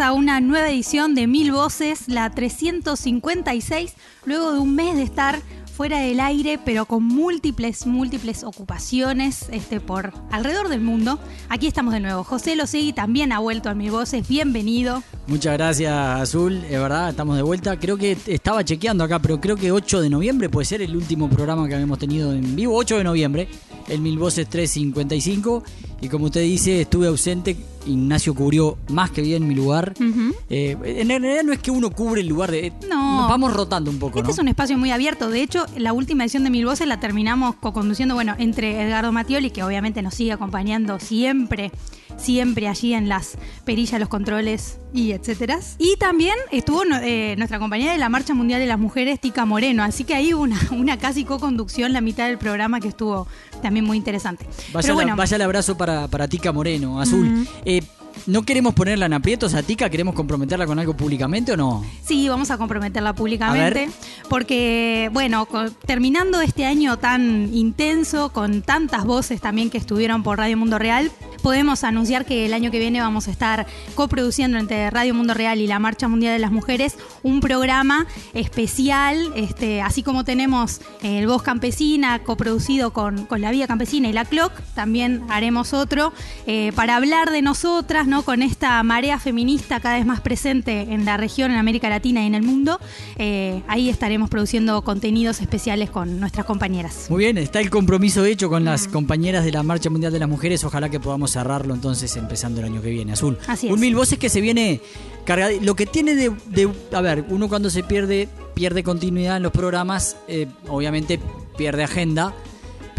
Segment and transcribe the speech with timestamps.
[0.00, 5.40] A una nueva edición de Mil Voces, la 356, luego de un mes de estar
[5.76, 11.18] fuera del aire, pero con múltiples, múltiples ocupaciones este, por alrededor del mundo.
[11.50, 12.24] Aquí estamos de nuevo.
[12.24, 15.02] José Losegui también ha vuelto a Mil Voces, bienvenido.
[15.26, 16.64] Muchas gracias, Azul.
[16.64, 17.78] Es verdad, estamos de vuelta.
[17.78, 21.28] Creo que estaba chequeando acá, pero creo que 8 de noviembre puede ser el último
[21.28, 22.74] programa que habíamos tenido en vivo.
[22.74, 23.48] 8 de noviembre,
[23.88, 25.62] el Mil Voces 355.
[26.00, 27.56] Y como usted dice, estuve ausente.
[27.86, 29.94] Ignacio cubrió más que bien mi lugar.
[30.48, 32.72] Eh, en realidad no es que uno cubre el lugar de.
[32.88, 33.20] No.
[33.22, 34.32] Nos vamos rotando un poco, Este ¿no?
[34.34, 35.28] es un espacio muy abierto.
[35.28, 39.50] De hecho, la última edición de Mil Voces la terminamos co-conduciendo, bueno, entre Edgardo Matioli,
[39.50, 41.70] que obviamente nos sigue acompañando siempre,
[42.16, 45.58] siempre allí en las perillas, los controles y etcétera.
[45.78, 49.82] Y también estuvo eh, nuestra compañera de la Marcha Mundial de las Mujeres, Tica Moreno.
[49.82, 53.26] Así que ahí hubo una, una casi co-conducción la mitad del programa que estuvo
[53.62, 54.46] también muy interesante.
[54.72, 57.46] Vaya, Pero bueno, la- vaya el abrazo para, para Tica Moreno, Azul.
[57.64, 57.82] Eh,
[58.26, 59.88] ¿No queremos ponerla en aprietos a Tica?
[59.88, 61.84] ¿Queremos comprometerla con algo públicamente o no?
[62.04, 63.86] Sí, vamos a comprometerla públicamente.
[63.86, 64.28] A.
[64.28, 65.46] Porque, bueno,
[65.86, 71.10] terminando este año tan intenso, con tantas voces también que estuvieron por Radio Mundo Real,
[71.42, 75.58] podemos anunciar que el año que viene vamos a estar coproduciendo entre Radio Mundo Real
[75.60, 81.26] y la Marcha Mundial de las Mujeres un programa especial, este, así como tenemos el
[81.26, 86.12] Voz Campesina coproducido con, con la Vía Campesina y la CLOC, también haremos otro
[86.46, 88.22] eh, para hablar de nosotras, ¿no?
[88.22, 92.26] Con esta marea feminista cada vez más presente en la región, en América Latina y
[92.26, 92.78] en el mundo.
[93.16, 97.06] Eh, ahí estaremos produciendo contenidos especiales con nuestras compañeras.
[97.10, 100.28] Muy bien, está el compromiso hecho con las compañeras de la Marcha Mundial de las
[100.28, 100.64] Mujeres.
[100.64, 103.38] Ojalá que podamos cerrarlo entonces empezando el año que viene, Azul.
[103.46, 103.72] Así es.
[103.72, 104.80] Un mil voces que se viene
[105.24, 105.52] cargado.
[105.62, 109.52] Lo que tiene de, de- A ver, uno cuando se pierde, pierde continuidad en los
[109.52, 111.20] programas, eh, obviamente
[111.56, 112.34] pierde agenda.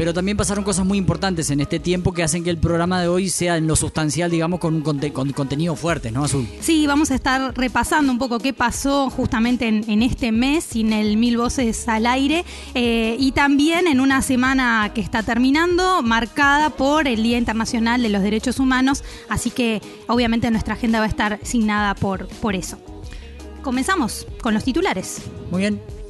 [0.01, 3.07] Pero también pasaron cosas muy importantes en este tiempo que hacen que el programa de
[3.07, 6.47] hoy sea en lo sustancial, digamos, con un conte- con contenido fuerte, ¿no, Azul?
[6.59, 10.91] Sí, vamos a estar repasando un poco qué pasó justamente en, en este mes sin
[10.91, 16.72] el Mil Voces al aire eh, y también en una semana que está terminando marcada
[16.72, 21.09] por el Día Internacional de los Derechos Humanos, así que obviamente nuestra agenda va a
[21.09, 22.79] estar signada por, por eso.
[23.61, 25.22] Comenzamos con los titulares.
[25.51, 26.00] Muy bien.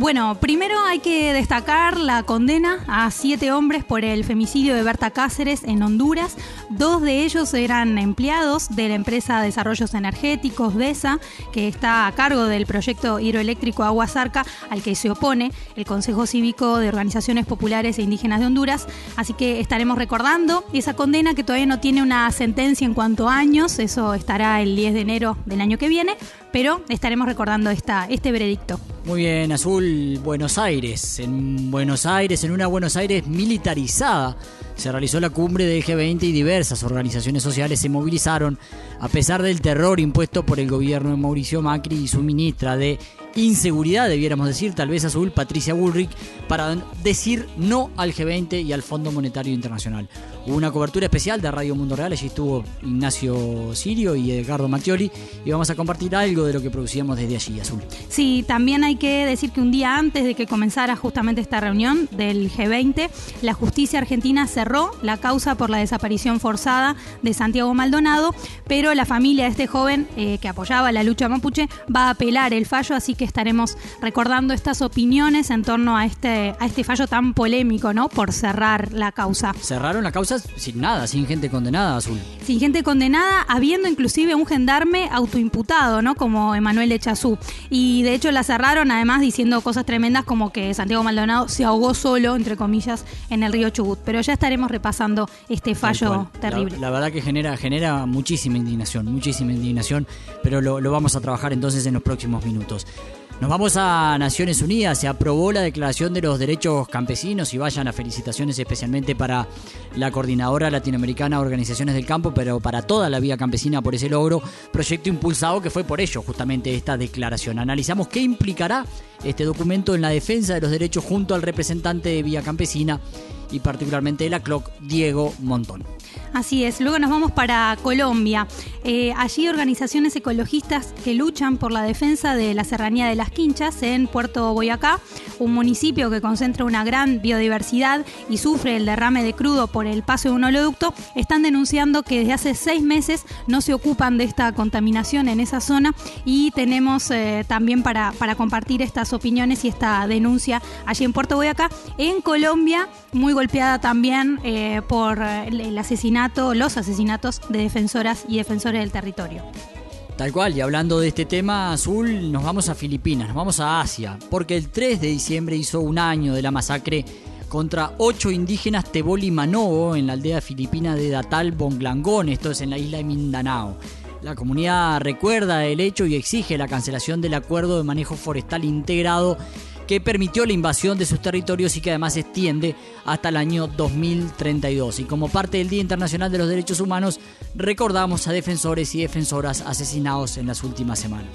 [0.00, 5.10] Bueno, primero hay que destacar la condena a siete hombres por el femicidio de Berta
[5.10, 6.36] Cáceres en Honduras.
[6.70, 11.18] Dos de ellos eran empleados de la empresa de Desarrollos Energéticos, DESA,
[11.52, 16.78] que está a cargo del proyecto hidroeléctrico Aguasarca, al que se opone el Consejo Cívico
[16.78, 18.86] de Organizaciones Populares e Indígenas de Honduras.
[19.16, 23.36] Así que estaremos recordando esa condena que todavía no tiene una sentencia en cuanto a
[23.36, 26.16] años, eso estará el 10 de enero del año que viene,
[26.52, 28.80] pero estaremos recordando esta, este veredicto.
[29.04, 31.18] Muy bien, Azul, Buenos Aires.
[31.18, 34.36] En Buenos Aires, en una Buenos Aires militarizada,
[34.74, 38.58] se realizó la cumbre de G20 y diversas organizaciones sociales se movilizaron
[39.00, 42.98] a pesar del terror impuesto por el gobierno de Mauricio Macri y su ministra de
[43.34, 46.10] Inseguridad, debiéramos decir, tal vez Azul, Patricia Bullrich,
[46.48, 50.08] para decir no al G20 y al Fondo Monetario Internacional.
[50.48, 55.12] Hubo una cobertura especial de Radio Mundo Real, allí estuvo Ignacio Sirio y Edgardo Mattioli
[55.44, 57.82] y vamos a compartir algo de lo que producíamos desde allí, Azul.
[58.08, 62.08] Sí, también hay que decir que un día antes de que comenzara justamente esta reunión
[62.12, 63.10] del G20,
[63.42, 68.34] la justicia argentina cerró la causa por la desaparición forzada de Santiago Maldonado,
[68.66, 72.54] pero la familia de este joven eh, que apoyaba la lucha mapuche va a apelar
[72.54, 77.06] el fallo, así que estaremos recordando estas opiniones en torno a este, a este fallo
[77.06, 78.08] tan polémico, ¿no?
[78.08, 79.52] Por cerrar la causa.
[79.60, 82.18] Cerraron la causa sin nada, sin gente condenada, Azul.
[82.42, 86.14] sin gente condenada, habiendo inclusive un gendarme autoimputado, ¿no?
[86.14, 87.38] Como Emanuel Echazú.
[87.70, 91.94] Y de hecho la cerraron además diciendo cosas tremendas como que Santiago Maldonado se ahogó
[91.94, 93.98] solo, entre comillas, en el río Chubut.
[94.04, 96.76] Pero ya estaremos repasando este fallo terrible.
[96.76, 100.06] La, la verdad que genera, genera muchísima indignación, muchísima indignación,
[100.42, 102.86] pero lo, lo vamos a trabajar entonces en los próximos minutos.
[103.40, 107.86] Nos vamos a Naciones Unidas, se aprobó la Declaración de los Derechos Campesinos y vayan
[107.86, 109.46] a felicitaciones especialmente para
[109.94, 114.08] la Coordinadora Latinoamericana de Organizaciones del Campo, pero para toda la vía campesina por ese
[114.08, 114.42] logro,
[114.72, 117.60] proyecto impulsado que fue por ello justamente esta declaración.
[117.60, 118.84] Analizamos qué implicará
[119.22, 123.00] este documento en la defensa de los derechos junto al representante de Vía Campesina
[123.50, 125.84] y particularmente de la CLOC, Diego Montón.
[126.32, 128.46] Así es, luego nos vamos para Colombia.
[128.84, 133.82] Eh, allí organizaciones ecologistas que luchan por la defensa de la serranía de las Quinchas
[133.82, 135.00] en Puerto Boyacá,
[135.38, 140.02] un municipio que concentra una gran biodiversidad y sufre el derrame de crudo por el
[140.02, 144.24] paso de un oleoducto, están denunciando que desde hace seis meses no se ocupan de
[144.24, 149.68] esta contaminación en esa zona y tenemos eh, también para, para compartir estas opiniones y
[149.68, 151.70] esta denuncia allí en Puerto Boyacá.
[151.96, 158.80] En Colombia, muy golpeada también eh, por el asesinato los asesinatos de defensoras y defensores
[158.80, 159.44] del territorio.
[160.16, 163.80] Tal cual, y hablando de este tema azul, nos vamos a Filipinas, nos vamos a
[163.80, 167.04] Asia, porque el 3 de diciembre hizo un año de la masacre
[167.48, 172.70] contra ocho indígenas Teboli Manobo en la aldea filipina de Datal Bonglangón, esto es en
[172.70, 173.78] la isla de Mindanao.
[174.20, 179.38] La comunidad recuerda el hecho y exige la cancelación del acuerdo de manejo forestal integrado
[179.88, 182.76] que permitió la invasión de sus territorios y que además se extiende
[183.06, 185.00] hasta el año 2032.
[185.00, 187.18] Y como parte del Día Internacional de los Derechos Humanos,
[187.54, 191.30] recordamos a defensores y defensoras asesinados en las últimas semanas.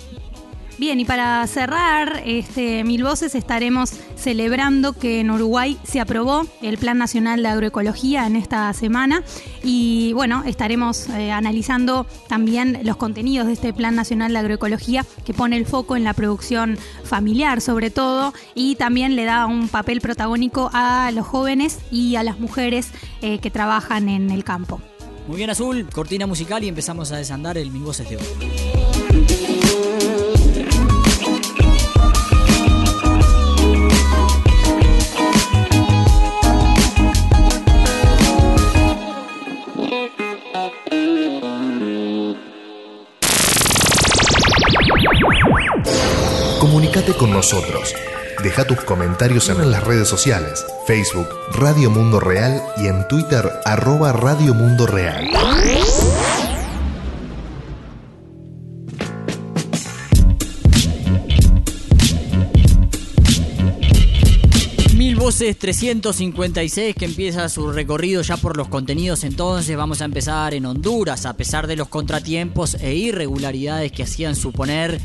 [0.79, 6.79] Bien, y para cerrar este Mil Voces estaremos celebrando que en Uruguay se aprobó el
[6.79, 9.23] Plan Nacional de Agroecología en esta semana
[9.63, 15.33] y bueno, estaremos eh, analizando también los contenidos de este Plan Nacional de Agroecología que
[15.33, 20.01] pone el foco en la producción familiar sobre todo y también le da un papel
[20.01, 22.91] protagónico a los jóvenes y a las mujeres
[23.21, 24.81] eh, que trabajan en el campo.
[25.27, 28.82] Muy bien, Azul, cortina musical y empezamos a desandar el Mil Voces de hoy.
[47.23, 47.95] Con nosotros.
[48.43, 54.11] Deja tus comentarios en las redes sociales, Facebook Radio Mundo Real y en Twitter arroba
[54.11, 55.29] Radio Mundo Real.
[64.97, 70.53] Mil Voces 356 que empieza su recorrido ya por los contenidos entonces vamos a empezar
[70.53, 74.99] en Honduras a pesar de los contratiempos e irregularidades que hacían suponer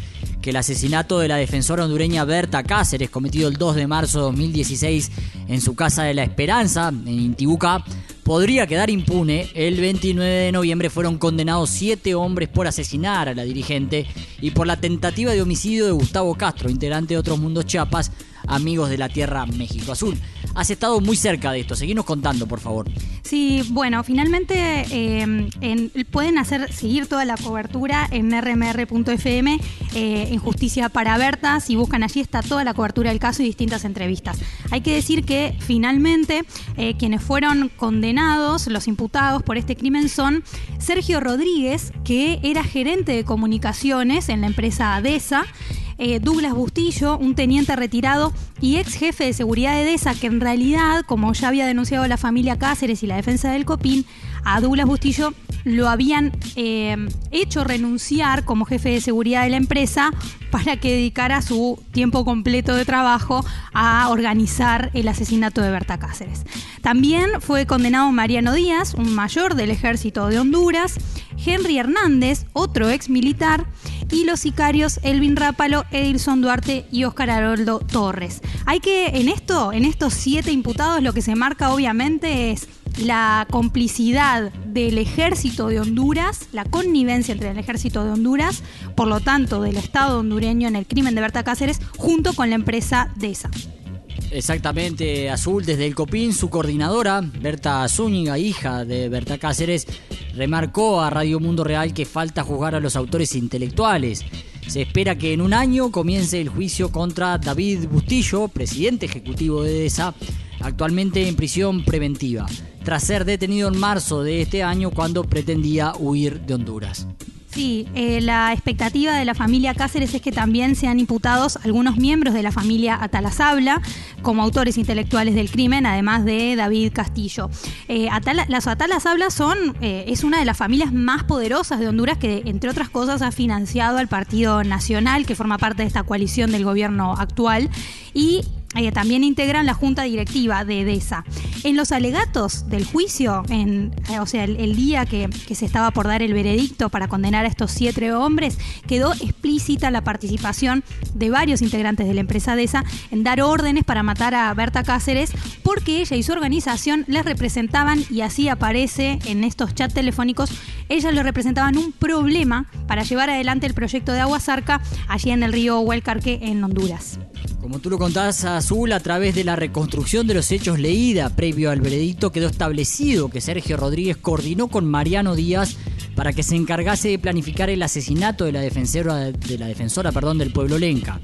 [0.49, 4.25] que el asesinato de la defensora hondureña Berta Cáceres, cometido el 2 de marzo de
[4.29, 5.11] 2016
[5.47, 7.85] en su casa de la Esperanza, en Intibucá,
[8.23, 9.51] podría quedar impune.
[9.55, 14.07] El 29 de noviembre fueron condenados siete hombres por asesinar a la dirigente
[14.41, 18.11] y por la tentativa de homicidio de Gustavo Castro, integrante de Otros Mundos Chiapas,
[18.49, 20.19] amigos de la Tierra México Azul.
[20.55, 22.87] Has estado muy cerca de esto, seguimos contando, por favor.
[23.23, 29.61] Sí, bueno, finalmente eh, pueden hacer seguir toda la cobertura en rmr.fm,
[29.95, 33.47] eh, en Justicia para Berta, si buscan allí está toda la cobertura del caso y
[33.47, 34.39] distintas entrevistas.
[34.71, 36.45] Hay que decir que finalmente
[36.77, 40.43] eh, quienes fueron condenados, los imputados por este crimen son
[40.79, 45.45] Sergio Rodríguez, que era gerente de comunicaciones en la empresa ADESA,
[45.99, 50.41] eh, Douglas Bustillo, un teniente retirado y ex jefe de seguridad de DESA, que en
[50.41, 54.07] realidad, como ya había denunciado la familia Cáceres y la defensa del Copín,
[54.45, 55.35] a Douglas Bustillo
[55.65, 56.97] lo habían eh,
[57.31, 60.11] hecho renunciar como jefe de seguridad de la empresa
[60.51, 66.45] para que dedicara su tiempo completo de trabajo a organizar el asesinato de Berta Cáceres.
[66.81, 70.95] También fue condenado Mariano Díaz, un mayor del ejército de Honduras,
[71.45, 73.67] Henry Hernández, otro ex militar,
[74.11, 78.41] y los sicarios Elvin Rápalo, Edilson Duarte y Oscar Haroldo Torres.
[78.67, 83.47] Hay que, en esto, en estos siete imputados, lo que se marca obviamente es la
[83.51, 88.63] complicidad del ejército de Honduras, la connivencia entre el ejército de Honduras,
[88.97, 92.57] por lo tanto del Estado hondureño en el crimen de Berta Cáceres, junto con la
[92.57, 93.51] empresa DESA.
[94.31, 99.87] Exactamente, Azul desde el Copín, su coordinadora, Berta Zúñiga, hija de Berta Cáceres,
[100.35, 104.25] remarcó a Radio Mundo Real que falta juzgar a los autores intelectuales.
[104.67, 109.87] Se espera que en un año comience el juicio contra David Bustillo, presidente ejecutivo de
[109.87, 110.15] ESA,
[110.61, 112.45] actualmente en prisión preventiva,
[112.85, 117.07] tras ser detenido en marzo de este año cuando pretendía huir de Honduras.
[117.51, 122.35] Sí, eh, la expectativa de la familia Cáceres es que también sean imputados algunos miembros
[122.35, 123.81] de la familia Atalazabla
[124.21, 127.49] como autores intelectuales del crimen, además de David Castillo.
[127.89, 128.09] Eh,
[128.49, 132.69] las Atalazabla son, eh, es una de las familias más poderosas de Honduras que, entre
[132.69, 137.15] otras cosas, ha financiado al Partido Nacional, que forma parte de esta coalición del gobierno
[137.15, 137.71] actual.
[138.13, 138.45] Y
[138.75, 141.25] eh, también integran la junta directiva de EDESA.
[141.65, 145.91] En los alegatos del juicio, en, eh, o sea, el, día que, que, se estaba
[145.91, 150.85] por dar el veredicto para condenar a estos siete hombres, quedó explícita la participación
[151.15, 155.33] de varios integrantes de la empresa EDESA en dar órdenes para matar a Berta Cáceres
[155.63, 160.51] porque ella y su organización les representaban, y así aparece en estos chats telefónicos,
[160.89, 165.43] ellas le representaban un problema para llevar adelante el proyecto de Agua Zarca allí en
[165.43, 167.19] el río Huelcarque en Honduras.
[167.61, 171.71] Como tú lo contás, Azul, a través de la reconstrucción de los hechos leída previo
[171.71, 175.77] al veredicto, quedó establecido que Sergio Rodríguez coordinó con Mariano Díaz
[176.15, 180.39] para que se encargase de planificar el asesinato de la defensora, de la defensora perdón,
[180.39, 181.21] del pueblo lenca.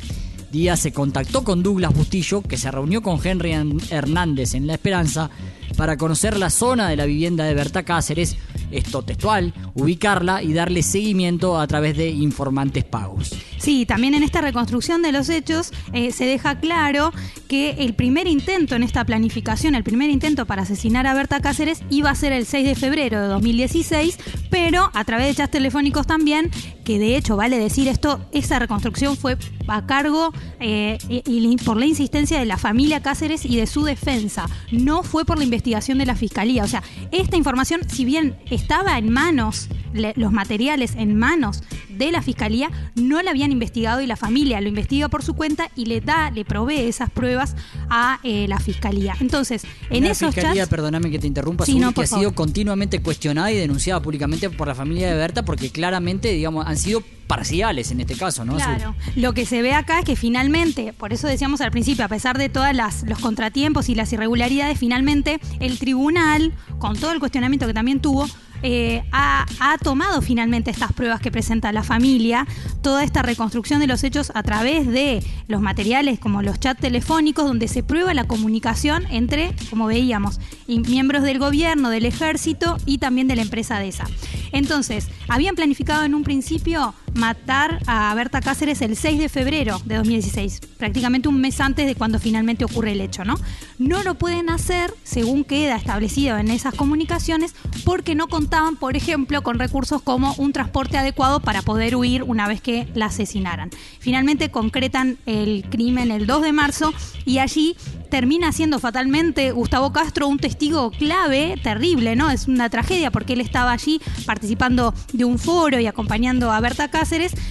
[0.53, 3.53] Díaz se contactó con Douglas Bustillo, que se reunió con Henry
[3.91, 5.31] Hernández en La Esperanza
[5.77, 8.37] para conocer la zona de la vivienda de Berta Cáceres,
[8.71, 13.35] esto textual, ubicarla y darle seguimiento a través de informantes pagos.
[13.59, 17.13] Sí, también en esta reconstrucción de los hechos eh, se deja claro
[17.49, 21.83] que el primer intento en esta planificación, el primer intento para asesinar a Berta Cáceres
[21.91, 24.19] iba a ser el 6 de febrero de 2016,
[24.51, 26.51] pero a través de chats telefónicos también,
[26.85, 31.87] que de hecho vale decir esto, esa reconstrucción fue a cargo eh, y, por la
[31.87, 36.07] insistencia de la familia Cáceres y de su defensa, no fue por la investigación de
[36.07, 36.63] la fiscalía.
[36.63, 39.69] O sea, esta información, si bien estaba en manos,
[40.17, 44.69] los materiales en manos de la fiscalía, no la habían investigado y la familia lo
[44.69, 47.57] investiga por su cuenta y le da, le provee esas pruebas
[47.89, 49.17] a eh, la fiscalía.
[49.21, 53.57] Entonces, en esos fiscalía, perdóname que te interrumpa, sí, que ha sido continuamente cuestionada y
[53.57, 58.17] denunciada públicamente por la familia de Berta porque claramente, digamos, han sido parciales en este
[58.17, 58.57] caso, ¿no?
[58.57, 58.95] Claro.
[59.17, 62.39] Lo que se ve acá es que finalmente, por eso decíamos al principio, a pesar
[62.39, 62.69] de todos
[63.07, 68.27] los contratiempos y las irregularidades, finalmente el tribunal, con todo el cuestionamiento que también tuvo,
[68.67, 69.45] eh, ha,
[69.83, 72.47] tomado finalmente estas pruebas que presenta la familia,
[72.81, 77.45] toda esta reconstrucción de los hechos a través de los materiales como los chats telefónicos,
[77.45, 83.29] donde se prueba la comunicación entre, como veíamos, miembros del gobierno, del ejército y también
[83.29, 84.07] de la empresa DESA.
[84.53, 89.97] Entonces, habían planificado en un principio matar a Berta Cáceres el 6 de febrero de
[89.97, 93.37] 2016, prácticamente un mes antes de cuando finalmente ocurre el hecho, ¿no?
[93.79, 97.55] No lo pueden hacer, según queda establecido en esas comunicaciones,
[97.85, 102.49] porque no contaban, por ejemplo, con recursos como un transporte adecuado para poder huir una
[102.49, 103.71] vez que la asesinaran.
[104.01, 106.93] Finalmente concretan el crimen el 2 de marzo
[107.25, 107.77] y allí
[108.11, 112.31] termina siendo fatalmente Gustavo Castro un testigo clave, terrible, ¿no?
[112.31, 116.89] Es una tragedia porque él estaba allí participando de un foro y acompañando a Berta
[116.89, 117.04] Cáceres.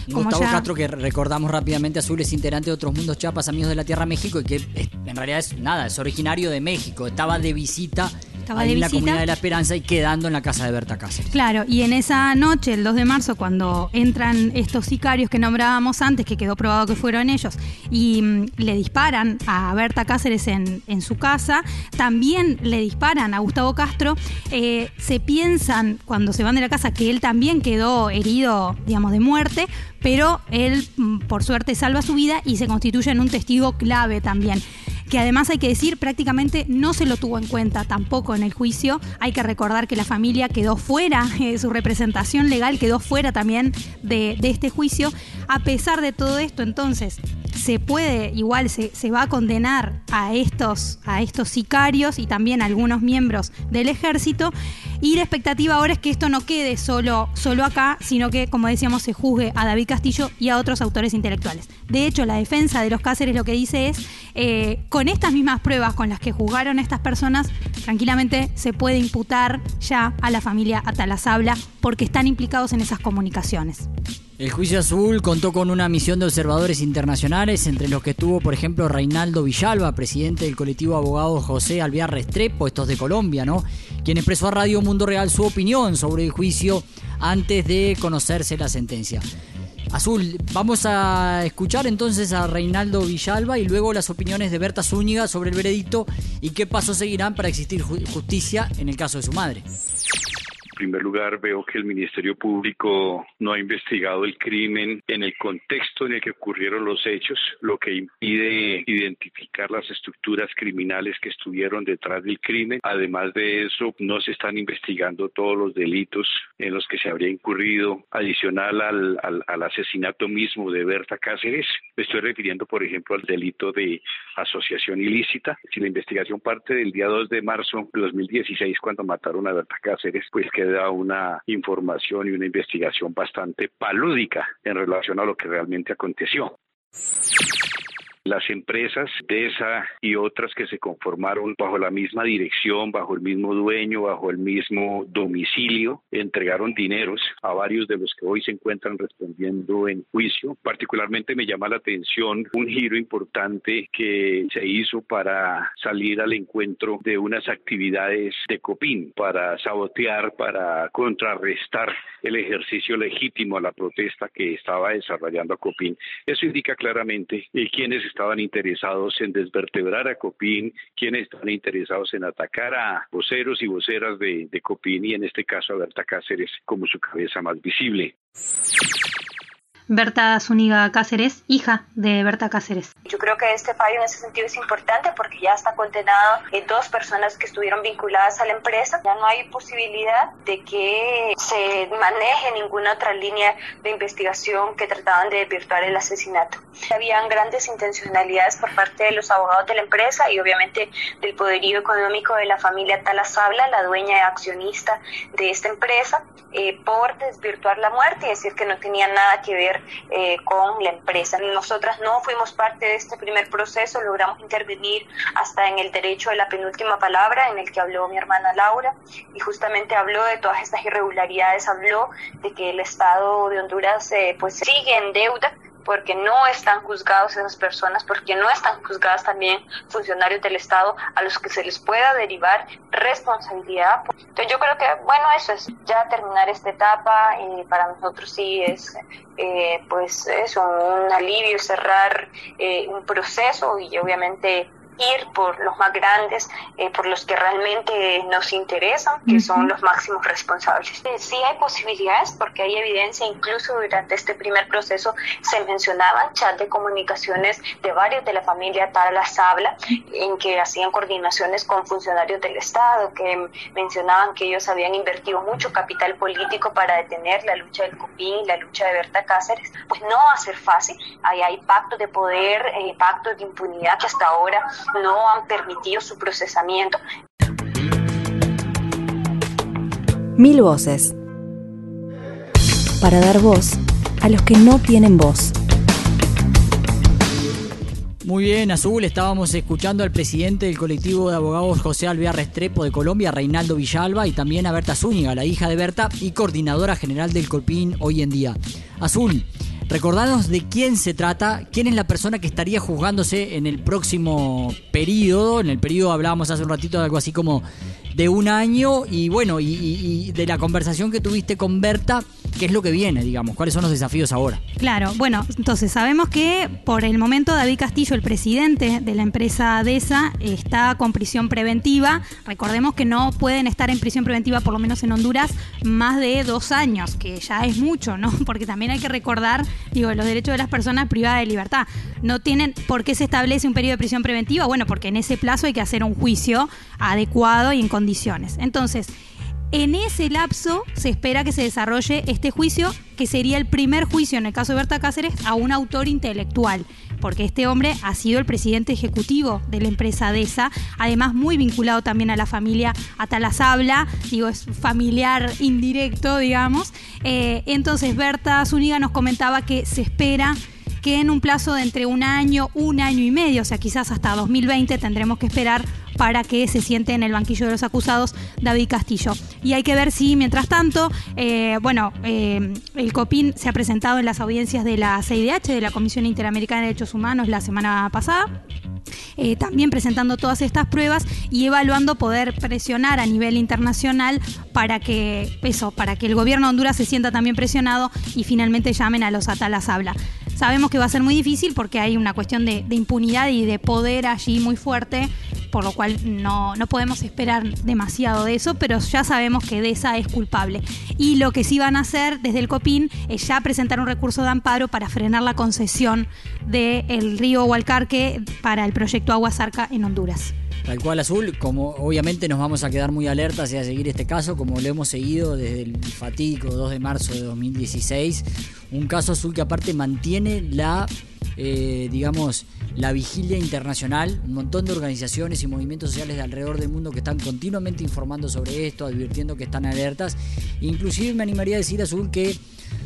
[0.08, 3.84] Gustavo Castro, que recordamos rápidamente, Azul es integrante de Otros Mundos Chapas, Amigos de la
[3.84, 4.62] Tierra México, y que
[5.06, 8.12] en realidad es nada, es originario de México, estaba de visita
[8.44, 11.32] estaba en la comunidad de la Esperanza y quedando en la casa de Berta Cáceres.
[11.32, 16.02] Claro, y en esa noche, el 2 de marzo, cuando entran estos sicarios que nombrábamos
[16.02, 17.58] antes, que quedó probado que fueron ellos,
[17.90, 21.64] y mm, le disparan a Berta Cáceres en, en, su casa,
[21.98, 24.16] también le disparan a Gustavo Castro,
[24.52, 29.12] eh, se piensan cuando se van de la casa que él también quedó herido, digamos,
[29.12, 29.68] de muerte,
[30.02, 34.20] pero él, mm, por suerte, salva su vida y se constituye en un testigo clave
[34.22, 34.62] también
[35.14, 38.52] que además hay que decir prácticamente no se lo tuvo en cuenta tampoco en el
[38.52, 39.00] juicio.
[39.20, 43.74] Hay que recordar que la familia quedó fuera, eh, su representación legal quedó fuera también
[44.02, 45.14] de, este juicio.
[45.48, 47.20] A pesar de todo esto, entonces,
[47.54, 52.64] se puede, igual se, se, va a condenar a estos, a estos sicarios y también
[52.64, 54.52] a algunos miembros del ejército.
[55.00, 58.68] Y la expectativa ahora es que esto no quede solo, solo acá, sino que, como
[58.68, 61.70] decíamos, se juzgue a David Castillo y a otros autores intelectuales.
[61.90, 65.62] De hecho, la defensa de los Cáceres lo que dice es, eh, con estas mismas
[65.62, 67.50] pruebas con las que juzgaron estas personas,
[67.84, 73.90] tranquilamente se puede imputar ya a la familia Atalazabla porque están implicados en esas comunicaciones.
[74.40, 78.54] El juicio azul contó con una misión de observadores internacionales, entre los que estuvo, por
[78.54, 83.64] ejemplo, Reinaldo Villalba, presidente del colectivo abogado José Alvear Restrepo, estos de Colombia, ¿no?
[84.04, 86.84] Quien expresó a Radio Mundo Real su opinión sobre el juicio
[87.20, 89.22] antes de conocerse la sentencia.
[89.94, 95.28] Azul, vamos a escuchar entonces a Reinaldo Villalba y luego las opiniones de Berta Zúñiga
[95.28, 96.08] sobre el veredicto
[96.42, 99.64] y qué pasos seguirán para existir justicia en el caso de su madre
[100.84, 106.06] primer lugar, veo que el Ministerio Público no ha investigado el crimen en el contexto
[106.06, 111.86] en el que ocurrieron los hechos, lo que impide identificar las estructuras criminales que estuvieron
[111.86, 112.82] detrás del crimen.
[112.84, 117.30] Además de eso, no se están investigando todos los delitos en los que se habría
[117.30, 121.66] incurrido, adicional al, al, asesinato mismo de Berta Cáceres.
[121.96, 124.02] Me estoy refiriendo, por ejemplo, al delito de
[124.36, 125.58] asociación ilícita.
[125.74, 129.78] Si la investigación parte del día 2 de marzo de 2016, cuando mataron a Berta
[129.82, 135.48] Cáceres, pues da una información y una investigación bastante palúdica en relación a lo que
[135.48, 136.58] realmente aconteció.
[138.26, 143.20] Las empresas de esa y otras que se conformaron bajo la misma dirección, bajo el
[143.20, 148.52] mismo dueño, bajo el mismo domicilio, entregaron dineros a varios de los que hoy se
[148.52, 150.56] encuentran respondiendo en juicio.
[150.64, 157.00] Particularmente me llama la atención un giro importante que se hizo para salir al encuentro
[157.04, 164.30] de unas actividades de COPIN, para sabotear, para contrarrestar el ejercicio legítimo a la protesta
[164.34, 165.98] que estaba desarrollando a COPIN.
[166.26, 172.24] Eso indica claramente eh, quiénes estaban interesados en desvertebrar a COPIN, quiénes estaban interesados en
[172.24, 176.86] atacar a voceros y voceras de, COPIN y en este caso a Berta Cáceres como
[176.86, 178.16] su cabeza más visible.
[179.88, 182.94] Berta Zúñiga Cáceres, hija de Berta Cáceres.
[183.04, 186.66] Yo creo que este fallo en ese sentido es importante porque ya está condenado en
[186.68, 189.02] dos personas que estuvieron vinculadas a la empresa.
[189.04, 195.30] Ya no hay posibilidad de que se maneje ninguna otra línea de investigación que trataban
[195.30, 196.60] de desvirtuar el asesinato.
[196.94, 200.90] Habían grandes intencionalidades por parte de los abogados de la empresa y obviamente
[201.22, 205.00] del poderío económico de la familia Talasabla, la dueña y accionista
[205.34, 209.56] de esta empresa, eh, por desvirtuar la muerte y decir que no tenía nada que
[209.56, 209.73] ver
[210.10, 211.38] eh, con la empresa.
[211.40, 216.36] Nosotras no fuimos parte de este primer proceso, logramos intervenir hasta en el derecho de
[216.36, 218.94] la penúltima palabra en el que habló mi hermana Laura
[219.34, 222.10] y justamente habló de todas estas irregularidades, habló
[222.42, 225.54] de que el Estado de Honduras eh, pues sigue en deuda
[225.86, 231.22] porque no están juzgados esas personas, porque no están juzgadas también funcionarios del Estado a
[231.22, 234.04] los que se les pueda derivar responsabilidad.
[234.20, 238.64] Entonces yo creo que, bueno, eso es ya terminar esta etapa y para nosotros sí
[238.64, 238.96] es,
[239.38, 245.94] eh, pues, es un alivio cerrar eh, un proceso y obviamente ir por los más
[245.94, 251.04] grandes, eh, por los que realmente nos interesan, que son los máximos responsables.
[251.06, 256.60] Eh, sí hay posibilidades porque hay evidencia, incluso durante este primer proceso se mencionaban chats
[256.60, 262.42] de comunicaciones de varios de la familia Tala Sabla, en que hacían coordinaciones con funcionarios
[262.42, 267.84] del Estado, que mencionaban que ellos habían invertido mucho capital político para detener la lucha
[267.84, 269.72] del Copín, la lucha de Berta Cáceres.
[269.88, 273.98] Pues no va a ser fácil, ahí hay pactos de poder, eh, pactos de impunidad
[274.00, 274.66] que hasta ahora
[275.02, 276.98] no han permitido su procesamiento.
[280.38, 281.16] Mil voces.
[283.02, 283.74] Para dar voz
[284.22, 285.54] a los que no tienen voz.
[288.26, 292.92] Muy bien, Azul, estábamos escuchando al presidente del colectivo de abogados José Alvear Restrepo de
[292.92, 297.34] Colombia, Reinaldo Villalba, y también a Berta Zúñiga, la hija de Berta y coordinadora general
[297.34, 298.56] del Colpín hoy en día.
[299.02, 299.44] Azul,
[299.94, 304.74] Recordanos de quién se trata, quién es la persona que estaría juzgándose en el próximo
[304.92, 305.60] periodo.
[305.60, 307.62] En el periodo hablábamos hace un ratito de algo así como
[308.16, 312.24] de un año y bueno, y, de la conversación que tuviste con Berta,
[312.60, 313.56] ¿qué es lo que viene, digamos?
[313.56, 314.62] ¿Cuáles son los desafíos ahora?
[314.78, 319.82] Claro, bueno, entonces sabemos que por el momento David Castillo, el presidente de la empresa
[319.84, 322.22] DESA, está con prisión preventiva.
[322.46, 325.52] Recordemos que no pueden estar en prisión preventiva, por lo menos en Honduras,
[325.84, 328.32] más de dos años, que ya es mucho, ¿no?
[328.46, 331.88] Porque también hay que recordar, digo, los derechos de las personas privadas de libertad.
[332.22, 335.38] No tienen por qué se establece un periodo de prisión preventiva, bueno, porque en ese
[335.38, 337.88] plazo hay que hacer un juicio adecuado y en
[338.60, 339.08] Entonces,
[339.74, 344.38] en ese lapso se espera que se desarrolle este juicio, que sería el primer juicio
[344.38, 346.86] en el caso de Berta Cáceres a un autor intelectual,
[347.20, 352.04] porque este hombre ha sido el presidente ejecutivo de la empresa DESA, además muy vinculado
[352.04, 356.94] también a la familia Atalazabla, digo, es familiar indirecto, digamos.
[357.24, 360.56] Eh, entonces Berta Zúñiga nos comentaba que se espera
[361.02, 364.12] que en un plazo de entre un año, un año y medio, o sea, quizás
[364.12, 365.84] hasta 2020 tendremos que esperar
[366.18, 369.34] para que se siente en el banquillo de los acusados David Castillo.
[369.64, 374.20] Y hay que ver si, mientras tanto, eh, bueno, eh, el COPIN se ha presentado
[374.20, 378.10] en las audiencias de la CIDH, de la Comisión Interamericana de Derechos Humanos, la semana
[378.12, 378.64] pasada.
[379.36, 385.60] Eh, también presentando todas estas pruebas y evaluando poder presionar a nivel internacional para que
[385.62, 389.32] eso, para que el gobierno de Honduras se sienta también presionado y finalmente llamen a
[389.32, 390.16] los Atalas Habla.
[390.56, 393.80] Sabemos que va a ser muy difícil porque hay una cuestión de, impunidad y de
[393.80, 395.28] poder allí muy fuerte,
[395.72, 400.18] por lo cual no, no, podemos esperar demasiado de eso, pero ya sabemos que DESA
[400.18, 400.82] es culpable.
[401.18, 404.44] Y lo que sí van a hacer desde el COPIN es ya presentar un recurso
[404.44, 406.28] de amparo para frenar la concesión
[406.68, 410.54] del río Hualcarque para el proyecto Agua Zarca en Honduras.
[410.86, 414.26] Tal cual azul, como obviamente nos vamos a quedar muy alertas y a seguir este
[414.26, 418.44] caso, como lo hemos seguido desde el fatídico 2 de marzo de 2016,
[418.92, 421.06] un caso azul que aparte mantiene la,
[421.56, 422.66] eh, digamos,
[422.98, 427.20] la vigilia internacional, un montón de organizaciones y movimientos sociales de alrededor del mundo que
[427.20, 430.36] están continuamente informando sobre esto, advirtiendo que están alertas.
[430.82, 432.58] Inclusive me animaría a decir, Azul, que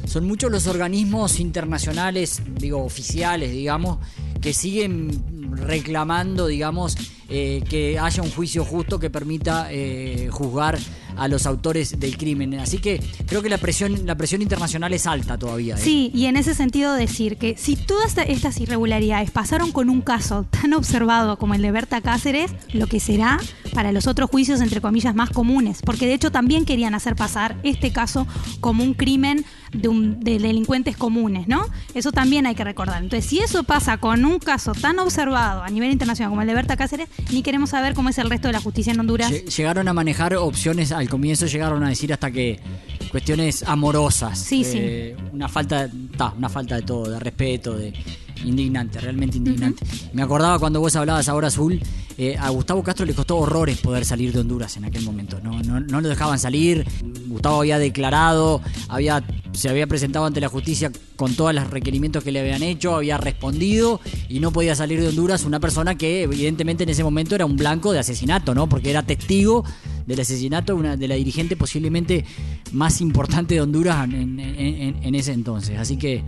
[0.05, 3.99] son muchos los organismos internacionales, digo, oficiales, digamos,
[4.47, 6.95] que siguen reclamando, digamos,
[7.27, 10.79] eh, que haya un juicio justo que permita eh, juzgar
[11.17, 12.55] a los autores del crimen.
[12.55, 15.75] Así que creo que la presión, la presión internacional es alta todavía.
[15.75, 15.79] ¿eh?
[15.81, 20.45] Sí, y en ese sentido decir que si todas estas irregularidades pasaron con un caso
[20.49, 23.39] tan observado como el de Berta Cáceres, lo que será
[23.73, 27.57] para los otros juicios, entre comillas, más comunes, porque de hecho también querían hacer pasar
[27.63, 28.27] este caso
[28.59, 31.65] como un crimen de, un, de delincuentes comunes, ¿no?
[31.93, 33.03] Eso también hay que recordar.
[33.03, 36.53] Entonces, si eso pasa con un caso tan observado a nivel internacional como el de
[36.53, 39.31] Berta Cáceres, ni queremos saber cómo es el resto de la justicia en Honduras.
[39.31, 42.59] Llegaron a manejar opciones al comienzo, llegaron a decir hasta que
[43.11, 44.39] cuestiones amorosas.
[44.39, 44.77] Sí, sí.
[44.79, 45.89] Eh, una falta,
[46.37, 47.93] una falta de todo, de respeto, de
[48.45, 49.85] indignante, realmente indignante.
[50.13, 51.79] Me acordaba cuando vos hablabas ahora, Azul,
[52.17, 55.39] eh, a Gustavo Castro le costó horrores poder salir de Honduras en aquel momento.
[55.41, 56.85] No, no, no lo dejaban salir.
[57.27, 62.31] Gustavo había declarado, había, se había presentado ante la justicia con todos los requerimientos que
[62.31, 66.83] le habían hecho, había respondido y no podía salir de Honduras una persona que evidentemente
[66.83, 68.67] en ese momento era un blanco de asesinato, ¿no?
[68.67, 69.63] Porque era testigo
[70.07, 72.25] del asesinato de, una, de la dirigente posiblemente
[72.71, 75.77] más importante de Honduras en, en ese entonces.
[75.77, 76.23] Así que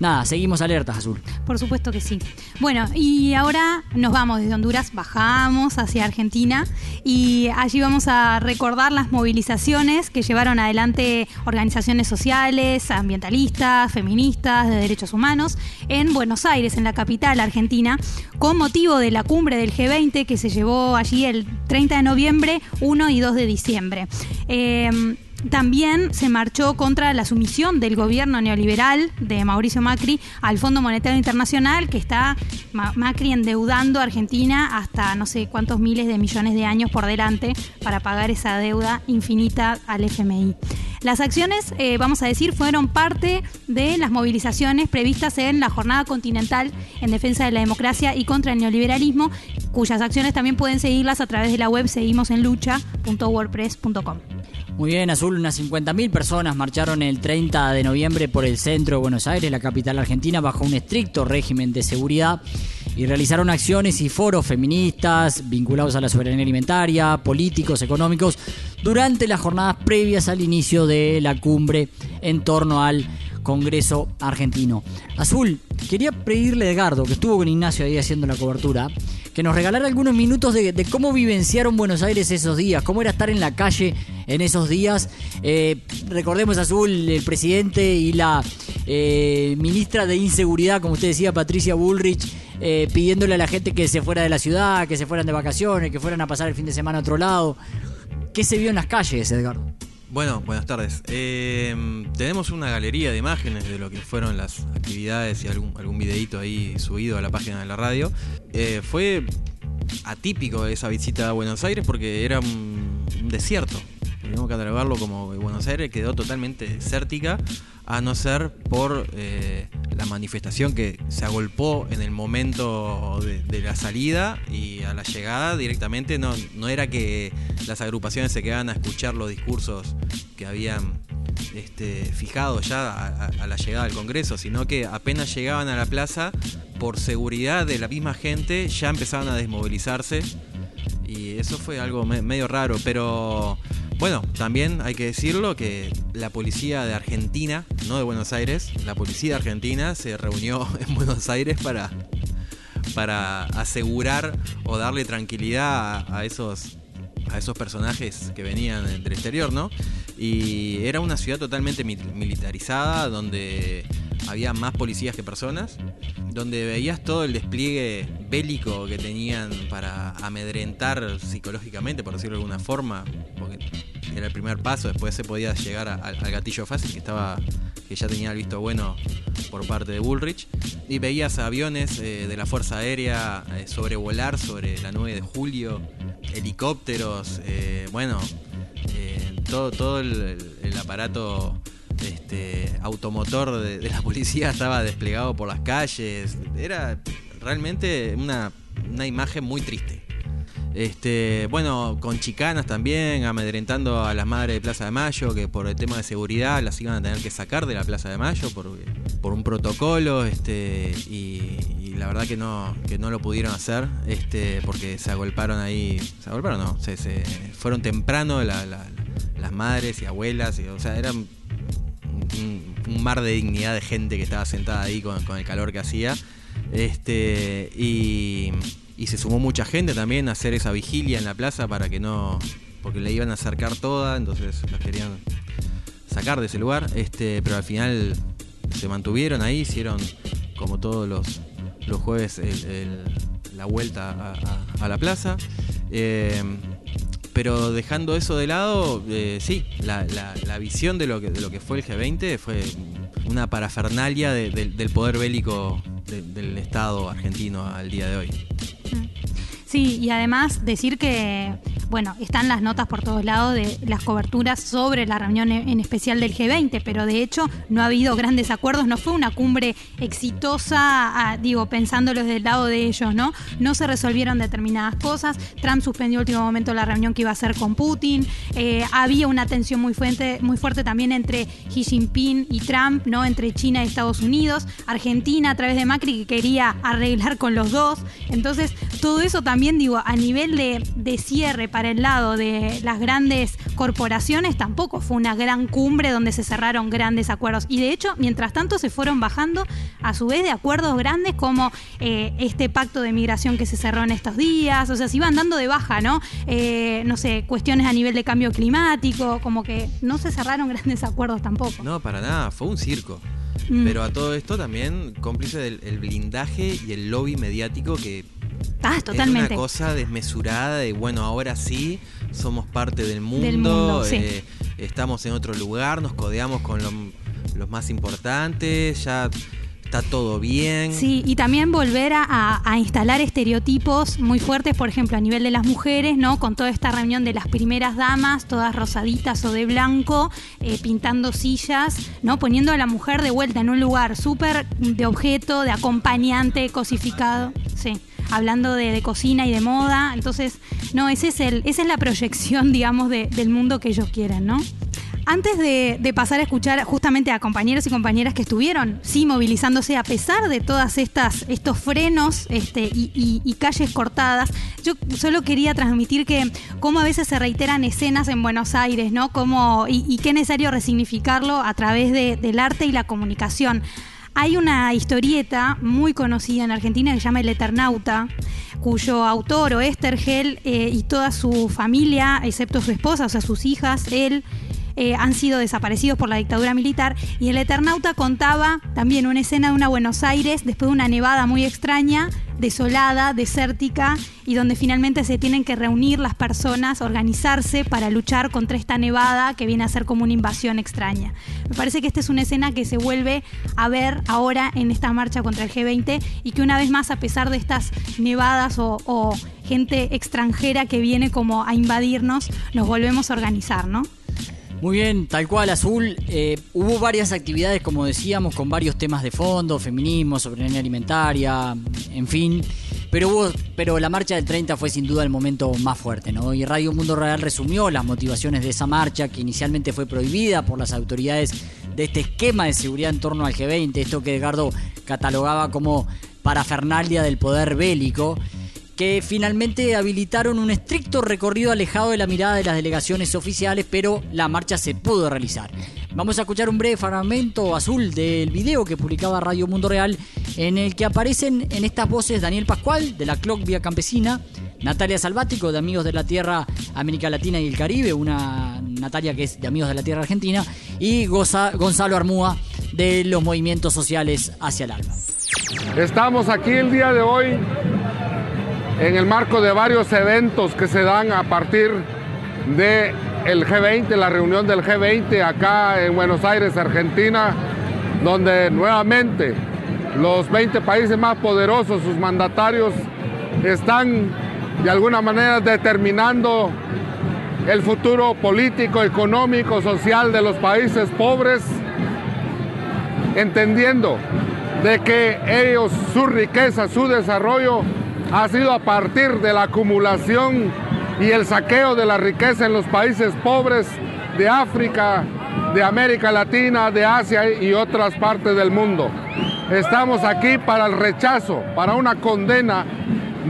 [0.00, 1.20] nada, seguimos alertas, Azul.
[1.46, 2.18] Por supuesto que sí.
[2.58, 6.66] Bueno, y ahora nos vamos desde Honduras, bajamos hacia Argentina
[7.04, 14.76] y allí vamos a recordar las movilizaciones que llevaron adelante organizaciones sociales, ambientalistas, feministas, de
[14.76, 15.58] derechos humanos
[15.88, 17.98] en Buenos Aires, en la capital argentina,
[18.38, 22.62] con motivo de la cumbre del G20 que se llevó allí el 30 de noviembre,
[22.80, 24.08] 1 y 2 de diciembre.
[24.48, 24.90] Eh,
[25.48, 31.16] también se marchó contra la sumisión del gobierno neoliberal de Mauricio Macri al Fondo Monetario
[31.16, 32.36] Internacional, que está
[32.72, 37.52] Macri endeudando a Argentina hasta no sé cuántos miles de millones de años por delante
[37.82, 40.56] para pagar esa deuda infinita al FMI.
[41.02, 46.04] Las acciones, eh, vamos a decir, fueron parte de las movilizaciones previstas en la Jornada
[46.04, 49.30] Continental en Defensa de la Democracia y contra el Neoliberalismo,
[49.72, 54.18] cuyas acciones también pueden seguirlas a través de la web seguimosenlucha.wordpress.com.
[54.80, 59.02] Muy bien, Azul, unas 50.000 personas marcharon el 30 de noviembre por el centro de
[59.02, 62.40] Buenos Aires, la capital argentina, bajo un estricto régimen de seguridad.
[62.96, 68.38] Y realizaron acciones y foros feministas vinculados a la soberanía alimentaria, políticos, económicos,
[68.82, 71.90] durante las jornadas previas al inicio de la cumbre
[72.22, 73.06] en torno al
[73.50, 74.84] Congreso argentino.
[75.16, 75.58] Azul,
[75.88, 78.86] quería pedirle a Edgardo, que estuvo con Ignacio ahí haciendo la cobertura,
[79.34, 83.28] que nos regalara algunos minutos de, cómo vivenciaron Buenos Aires esos días, cómo era estar
[83.28, 83.96] en la calle
[84.28, 85.08] en esos días.
[85.42, 88.40] Eh, recordemos, Azul, el presidente y la
[88.86, 93.88] eh, ministra de Inseguridad, como usted decía, Patricia Bullrich, eh, pidiéndole a la gente que
[93.88, 96.54] se fuera de la ciudad, que se fueran de vacaciones, que fueran a pasar el
[96.54, 97.56] fin de semana a otro lado.
[98.32, 99.74] ¿Qué se vio en las calles, Edgardo?
[100.12, 101.04] Bueno, buenas tardes.
[101.06, 105.98] Eh, tenemos una galería de imágenes de lo que fueron las actividades y algún, algún
[105.98, 108.10] videíto ahí subido a la página de la radio.
[108.52, 109.24] Eh, fue
[110.02, 113.80] atípico esa visita a Buenos Aires porque era un, desierto.
[114.20, 117.38] Tenemos que catalogarlo como Buenos Aires quedó totalmente desértica,
[117.90, 123.74] a no ser por eh, la manifestación que se agolpó en el momento de, la
[123.74, 127.32] salida y a la llegada directamente no, no era que
[127.66, 129.96] las agrupaciones se quedaban a escuchar los discursos
[130.36, 131.00] que habían
[131.54, 136.30] este, fijado ya a, la llegada del Congreso, sino que apenas llegaban a la plaza,
[136.78, 140.22] por seguridad de la misma gente, ya empezaban a desmovilizarse.
[141.10, 143.58] Y eso fue algo medio raro, pero
[143.98, 148.94] bueno, también hay que decirlo que la policía de Argentina, no de Buenos Aires, la
[148.94, 151.90] policía Argentina se reunió en Buenos Aires para,
[152.94, 156.78] para asegurar o darle tranquilidad a, esos
[157.32, 159.70] a esos personajes que venían del exterior, ¿no?
[160.18, 163.84] Y era una ciudad totalmente militarizada, donde
[164.28, 165.78] había más policías que personas,
[166.32, 172.58] donde veías todo el despliegue bélico que tenían para amedrentar psicológicamente, por decirlo de alguna
[172.58, 173.04] forma,
[173.38, 173.58] porque
[174.14, 177.38] era el primer paso, después se podía llegar al gatillo fácil que estaba
[177.90, 178.94] que ya tenía el visto bueno
[179.50, 180.46] por parte de Bullrich
[180.88, 185.82] y veías aviones eh, de la Fuerza Aérea eh, sobrevolar sobre la 9 de julio,
[186.32, 188.20] helicópteros, eh, bueno,
[189.50, 190.38] todo, todo el,
[190.78, 191.60] aparato
[192.00, 196.38] este, automotor de, la policía estaba desplegado por las calles.
[196.56, 197.00] Era
[197.40, 198.52] realmente una,
[198.88, 199.99] una imagen muy triste.
[200.74, 205.66] Este, bueno, con chicanas también, amedrentando a las madres de Plaza de Mayo, que por
[205.66, 208.50] el tema de seguridad las iban a tener que sacar de la Plaza de Mayo
[208.50, 208.70] por,
[209.20, 214.62] por un protocolo, este, y, la verdad que no, que no lo pudieron hacer, este,
[214.64, 216.96] porque se agolparon ahí, se agolparon no, se,
[217.52, 221.28] fueron temprano las madres y abuelas, o sea, era un,
[222.86, 226.16] mar de dignidad de gente que estaba sentada ahí con, con el calor que hacía
[226.72, 228.52] Este, y,
[229.00, 231.98] y se sumó mucha gente también a hacer esa vigilia en la plaza para que
[232.00, 232.38] no.
[232.82, 235.18] porque le iban a acercar toda, entonces las querían
[236.12, 236.86] sacar de ese lugar.
[236.94, 238.14] Este, pero al final
[238.78, 239.98] se mantuvieron ahí, hicieron
[240.58, 241.40] como todos los,
[241.86, 242.40] los jueves
[243.56, 244.34] la vuelta
[244.80, 245.36] a, la plaza.
[245.90, 246.42] Eh,
[247.32, 251.40] pero dejando eso de lado, eh, sí, la, la- la visión de lo, que, de
[251.40, 252.62] lo que fue el G20 fue
[253.26, 258.30] una parafernalia de- del- poder bélico de- del Estado argentino al día de hoy.
[259.70, 261.54] Sí, y además decir que,
[261.90, 265.80] bueno, están las notas por todos lados de las coberturas sobre la reunión en en
[265.80, 269.76] especial del G20, pero de hecho no ha habido grandes acuerdos, no fue una cumbre
[269.98, 273.32] exitosa, ah, digo, pensándolo desde el lado de ellos, ¿no?
[273.58, 277.54] No se resolvieron determinadas cosas, Trump suspendió último momento la reunión que iba a hacer
[277.54, 282.60] con Putin, eh, había una tensión muy fuerte, muy fuerte también entre Xi Jinping y
[282.60, 283.24] Trump, ¿no?
[283.24, 287.70] Entre China y Estados Unidos, Argentina a través de Macri que quería arreglar con los
[287.70, 292.98] dos, entonces todo eso también, digo, a nivel de, de cierre el lado de las
[293.00, 297.66] grandes corporaciones, tampoco fue una gran cumbre donde se cerraron grandes acuerdos.
[297.68, 299.64] Y de hecho, mientras tanto, se fueron bajando
[300.02, 304.02] a su vez de acuerdos grandes como eh, este pacto de migración que se cerró
[304.02, 306.20] en estos días, o sea, se iban dando de baja, ¿no?
[306.46, 311.04] Eh, no sé, cuestiones a nivel de cambio climático, como que no se cerraron grandes
[311.04, 311.82] acuerdos tampoco.
[311.82, 313.20] No, para nada, fue un circo.
[313.68, 313.84] Mm.
[313.84, 318.24] Pero a todo esto también cómplice del el blindaje y el lobby mediático que
[318.82, 321.98] Ah, es una cosa desmesurada de, bueno, ahora sí,
[322.32, 324.16] somos parte del mundo, Del mundo, sí.
[324.16, 324.44] eh,
[324.78, 326.90] estamos en otro lugar, nos codeamos con lo-
[327.56, 329.28] los más importantes, ya
[329.90, 330.94] está todo bien.
[330.94, 335.66] Sí, y también volver a, instalar estereotipos muy fuertes, por ejemplo, a nivel de las
[335.66, 336.38] mujeres, ¿no?
[336.38, 341.32] Con toda esta reunión de las primeras damas, todas rosaditas o de blanco, eh, pintando
[341.32, 342.38] sillas, ¿no?
[342.38, 347.52] Poniendo a la mujer de vuelta en un lugar súper de objeto, de acompañante, cosificado.
[347.74, 347.98] Sí.
[348.30, 350.12] Hablando de, cocina y de moda.
[350.14, 350.58] Entonces,
[350.94, 354.46] no, ese es el, esa es la proyección, digamos, de- del mundo que ellos quieren,
[354.46, 354.60] ¿no?
[355.26, 360.02] Antes de, pasar a escuchar justamente a compañeros y compañeras que estuvieron, sí, movilizándose a
[360.02, 364.50] pesar de todas estas estos frenos este, y, calles cortadas,
[364.82, 369.28] yo solo quería transmitir que cómo a veces se reiteran escenas en Buenos Aires, ¿no?
[369.30, 373.82] Cómo, y, y qué es necesario resignificarlo a través de- del arte y la comunicación.
[374.34, 378.28] Hay una historieta muy conocida en Argentina que se llama El Eternauta,
[378.80, 384.06] cuyo autor, Oestergel, eh, y toda su familia, excepto su esposa, o sea, sus hijas,
[384.12, 384.44] él,
[384.96, 387.16] eh, han sido desaparecidos por la dictadura militar.
[387.38, 391.46] Y el Eternauta contaba también una escena de una Buenos Aires después de una nevada
[391.46, 398.10] muy extraña, desolada, desértica, y donde finalmente se tienen que reunir las personas, organizarse para
[398.10, 401.34] luchar contra esta nevada que viene a ser como una invasión extraña.
[401.68, 403.44] Me parece que esta es una escena que se vuelve
[403.76, 407.16] a ver ahora en esta marcha contra el G20 y que una vez más, a
[407.16, 413.30] pesar de estas nevadas o, o gente extranjera que viene como a invadirnos, nos volvemos
[413.30, 414.02] a organizar, ¿no?
[414.82, 416.16] Muy bien, tal cual, Azul.
[416.28, 421.76] Eh, hubo varias actividades, como decíamos, con varios temas de fondo, feminismo, soberanía alimentaria,
[422.14, 422.62] en fin.
[423.10, 426.54] Pero, hubo, pero la marcha del 30 fue sin duda el momento más fuerte, ¿no?
[426.54, 430.78] Y Radio Mundo Real resumió las motivaciones de esa marcha, que inicialmente fue prohibida por
[430.78, 431.52] las autoridades
[431.94, 434.70] de este esquema de seguridad en torno al G20, esto que Edgardo
[435.04, 436.06] catalogaba como
[436.42, 438.38] parafernalia del poder bélico
[439.00, 444.22] que finalmente habilitaron un estricto recorrido alejado de la mirada de las delegaciones oficiales, pero
[444.30, 445.70] la marcha se pudo realizar.
[446.14, 450.18] Vamos a escuchar un breve fragmento azul del video que publicaba Radio Mundo Real,
[450.58, 454.42] en el que aparecen en estas voces Daniel Pascual, de la Clock Vía Campesina,
[454.82, 459.44] Natalia Salvático, de Amigos de la Tierra América Latina y el Caribe, una Natalia que
[459.44, 460.62] es de Amigos de la Tierra Argentina,
[460.98, 462.58] y Gonzalo Armúa,
[462.92, 465.14] de los movimientos sociales hacia el alma.
[465.96, 467.58] Estamos aquí el día de hoy
[469.00, 471.90] en el marco de varios eventos que se dan a partir
[472.76, 473.14] de
[473.46, 477.54] el G20, la reunión del G20 acá en Buenos Aires, Argentina,
[478.22, 479.54] donde nuevamente
[480.18, 482.92] los 20 países más poderosos, sus mandatarios,
[483.64, 484.28] están
[484.84, 486.70] de alguna manera determinando
[487.66, 491.62] el futuro político, económico, social de los países pobres,
[493.34, 494.18] entendiendo
[494.84, 497.82] de que ellos, su riqueza, su desarrollo
[498.32, 500.70] ha sido a partir de la acumulación
[501.20, 503.88] y el saqueo de la riqueza en los países pobres
[504.38, 505.24] de África,
[505.74, 509.10] de América Latina, de Asia y otras partes del mundo.
[509.70, 512.84] Estamos aquí para el rechazo, para una condena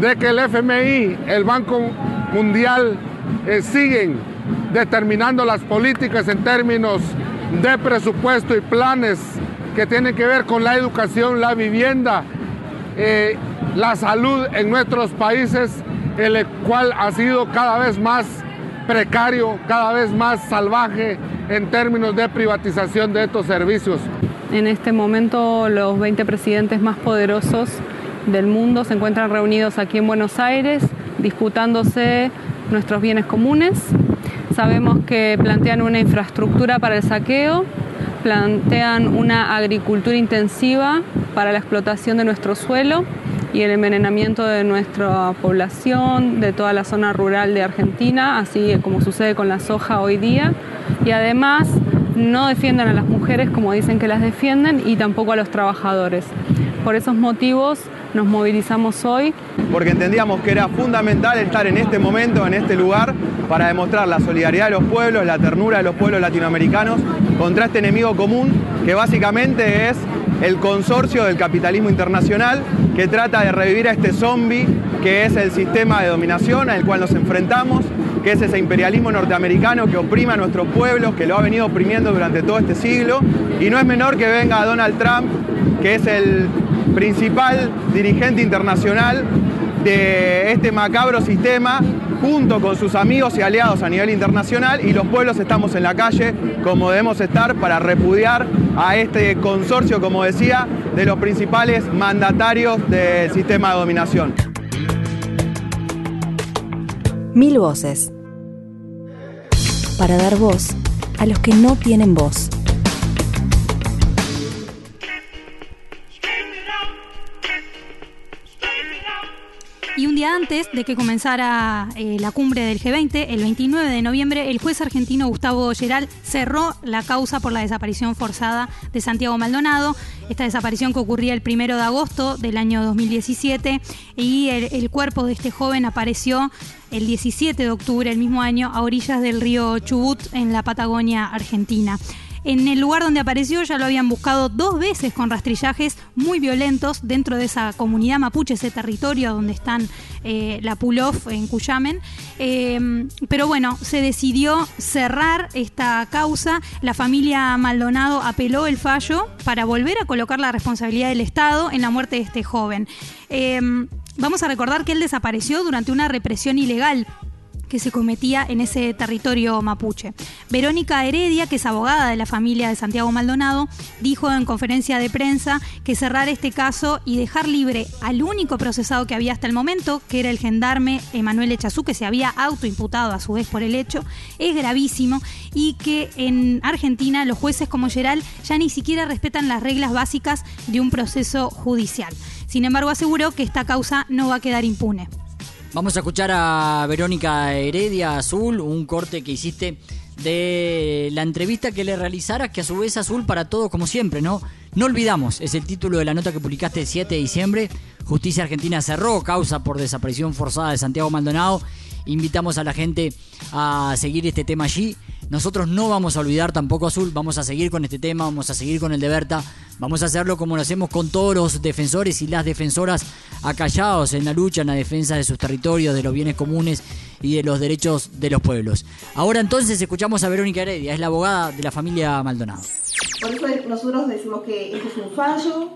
[0.01, 1.81] de que el FMI, el Banco
[2.33, 2.97] Mundial,
[3.47, 4.19] eh, siguen
[4.73, 7.03] determinando las políticas en términos
[7.62, 9.21] de presupuesto y planes
[9.77, 12.25] que tienen que ver con la educación, la vivienda
[12.97, 13.37] eh,
[13.74, 15.83] la salud en nuestros países,
[16.18, 18.26] el cual ha sido cada vez más
[18.87, 21.16] precario, cada vez más salvaje
[21.48, 24.00] en términos de privatización de estos servicios.
[24.52, 27.70] En este momento los 20 presidentes más poderosos
[28.26, 30.83] del mundo se encuentran reunidos aquí en Buenos Aires
[31.18, 32.30] disputándose
[32.70, 33.80] nuestros bienes comunes.
[34.54, 37.64] Sabemos que plantean una infraestructura para el saqueo,
[38.24, 41.02] plantean una agricultura intensiva
[41.35, 43.04] para la explotación de nuestro suelo
[43.52, 49.00] y el envenenamiento de nuestra población, de toda la zona rural de Argentina, así como
[49.00, 50.52] sucede con la soja hoy día.
[51.04, 51.68] Y además
[52.14, 56.24] no defienden a las mujeres como dicen que las defienden y tampoco a los trabajadores.
[56.84, 57.80] Por esos motivos
[58.14, 59.34] nos movilizamos hoy.
[59.72, 63.14] Porque entendíamos que era fundamental estar en este momento, en este lugar,
[63.48, 67.00] para demostrar la solidaridad de los pueblos, la ternura de los pueblos latinoamericanos
[67.38, 68.52] contra este enemigo común
[68.84, 69.96] que básicamente es
[70.42, 72.62] el consorcio del capitalismo internacional
[72.94, 74.66] que trata de revivir a este zombie
[75.03, 77.85] que es el sistema de dominación al cual nos enfrentamos,
[78.22, 82.12] que es ese imperialismo norteamericano que oprime a nuestros pueblos, que lo ha venido oprimiendo
[82.12, 83.20] durante todo este siglo.
[83.61, 85.31] Y no es menor que venga Donald Trump,
[85.81, 86.48] que es el
[86.94, 89.24] principal dirigente internacional
[89.85, 91.81] de este macabro sistema
[92.20, 95.94] junto con sus amigos y aliados a nivel internacional y los pueblos estamos en la
[95.94, 102.78] calle como debemos estar para repudiar a este consorcio, como decía, de los principales mandatarios
[102.88, 104.35] del sistema de dominación.
[107.35, 108.12] Mil voces.
[109.98, 110.68] Para dar voz
[111.18, 112.50] a los que no tienen voz.
[120.20, 124.59] Día antes de que comenzara eh, la cumbre del G20, el 29 de noviembre, el
[124.59, 129.96] juez argentino Gustavo Geral cerró la causa por la desaparición forzada de Santiago Maldonado.
[130.28, 133.80] Esta desaparición que ocurría el 1 de agosto del año 2017
[134.14, 136.50] y el, el cuerpo de este joven apareció
[136.90, 141.28] el 17 de octubre del mismo año a orillas del río Chubut en la Patagonia
[141.28, 141.98] Argentina.
[142.42, 147.00] En el lugar donde apareció ya lo habían buscado dos veces con rastrillajes muy violentos
[147.03, 149.88] dentro de esa comunidad mapuche, ese territorio donde están
[150.24, 152.00] eh, la Pulof en Cuyamen.
[152.38, 156.61] Eh, pero bueno, se decidió cerrar esta causa.
[156.81, 161.83] La familia Maldonado apeló el fallo para volver a colocar la responsabilidad del Estado en
[161.83, 162.88] la muerte de este joven.
[163.29, 163.61] Eh,
[164.16, 167.07] vamos a recordar que él desapareció durante una represión ilegal
[167.70, 170.12] que se cometía en ese territorio mapuche.
[170.50, 173.68] Verónica Heredia, que es abogada de la familia de Santiago Maldonado,
[174.00, 179.06] dijo en conferencia de prensa que cerrar este caso y dejar libre al único procesado
[179.06, 183.12] que había hasta el momento, que era el gendarme Emanuel Echazú, que se había autoimputado
[183.12, 184.04] a su vez por el hecho,
[184.38, 185.22] es gravísimo
[185.54, 190.44] y que en Argentina los jueces como Geral ya ni siquiera respetan las reglas básicas
[190.66, 192.12] de un proceso judicial.
[192.46, 195.09] Sin embargo, aseguró que esta causa no va a quedar impune.
[195.72, 199.78] Vamos a escuchar a Verónica Heredia Azul, un corte que hiciste
[200.20, 204.20] de la entrevista que le realizara, que a su vez Azul para todos como siempre,
[204.20, 204.42] ¿no?
[204.74, 207.70] No olvidamos, es el título de la nota que publicaste el 7 de diciembre.
[208.04, 211.62] Justicia Argentina cerró causa por desaparición forzada de Santiago Maldonado.
[212.04, 213.12] Invitamos a la gente
[213.52, 214.96] a seguir este tema allí.
[215.31, 218.55] Nosotros no vamos a olvidar tampoco Azul, vamos a seguir con este tema, vamos a
[218.55, 219.45] seguir con el de Berta,
[219.79, 223.07] vamos a hacerlo como lo hacemos con todos los defensores y las defensoras
[223.45, 226.83] acallados en la lucha, en la defensa de sus territorios, de los bienes comunes
[227.23, 228.85] y de los derechos de los pueblos.
[229.14, 232.62] Ahora entonces escuchamos a Verónica Heredia, es la abogada de la familia Maldonado.
[233.21, 235.71] Por eso nosotros decimos que este es un fallo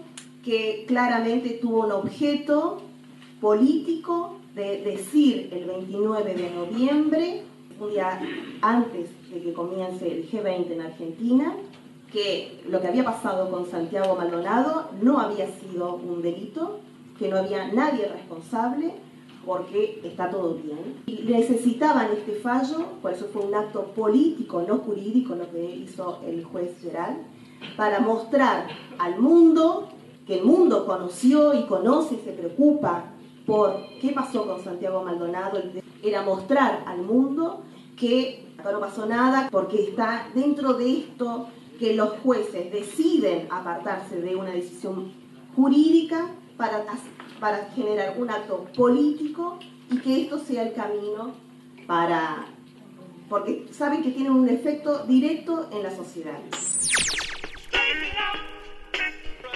[0.45, 2.83] que claramente tuvo un objeto
[3.41, 7.43] político de decir el 29 de noviembre,
[7.81, 8.21] un día
[8.61, 11.57] antes de que comience el G20 en Argentina,
[12.13, 16.79] que lo que había pasado con Santiago Maldonado no había sido un delito,
[17.19, 18.95] que no había nadie responsable,
[19.45, 21.03] porque está todo bien.
[21.07, 26.21] Y necesitaban este fallo, por eso fue un acto político, no jurídico, lo que hizo
[26.27, 27.19] el juez Geral,
[27.77, 29.89] para mostrar al mundo,
[30.27, 33.07] que el mundo conoció y conoce y se preocupa
[33.47, 35.61] por qué pasó con Santiago Maldonado,
[36.05, 37.63] era mostrar al mundo
[37.97, 44.37] que no pasó nada, porque está dentro de esto que los jueces deciden apartarse de
[44.37, 45.13] una decisión
[45.55, 46.85] jurídica para,
[47.41, 49.59] para generar un acto político
[49.91, 51.33] y que esto sea el camino
[51.87, 52.47] para...
[53.29, 56.39] porque saben que tienen un efecto directo en la sociedad.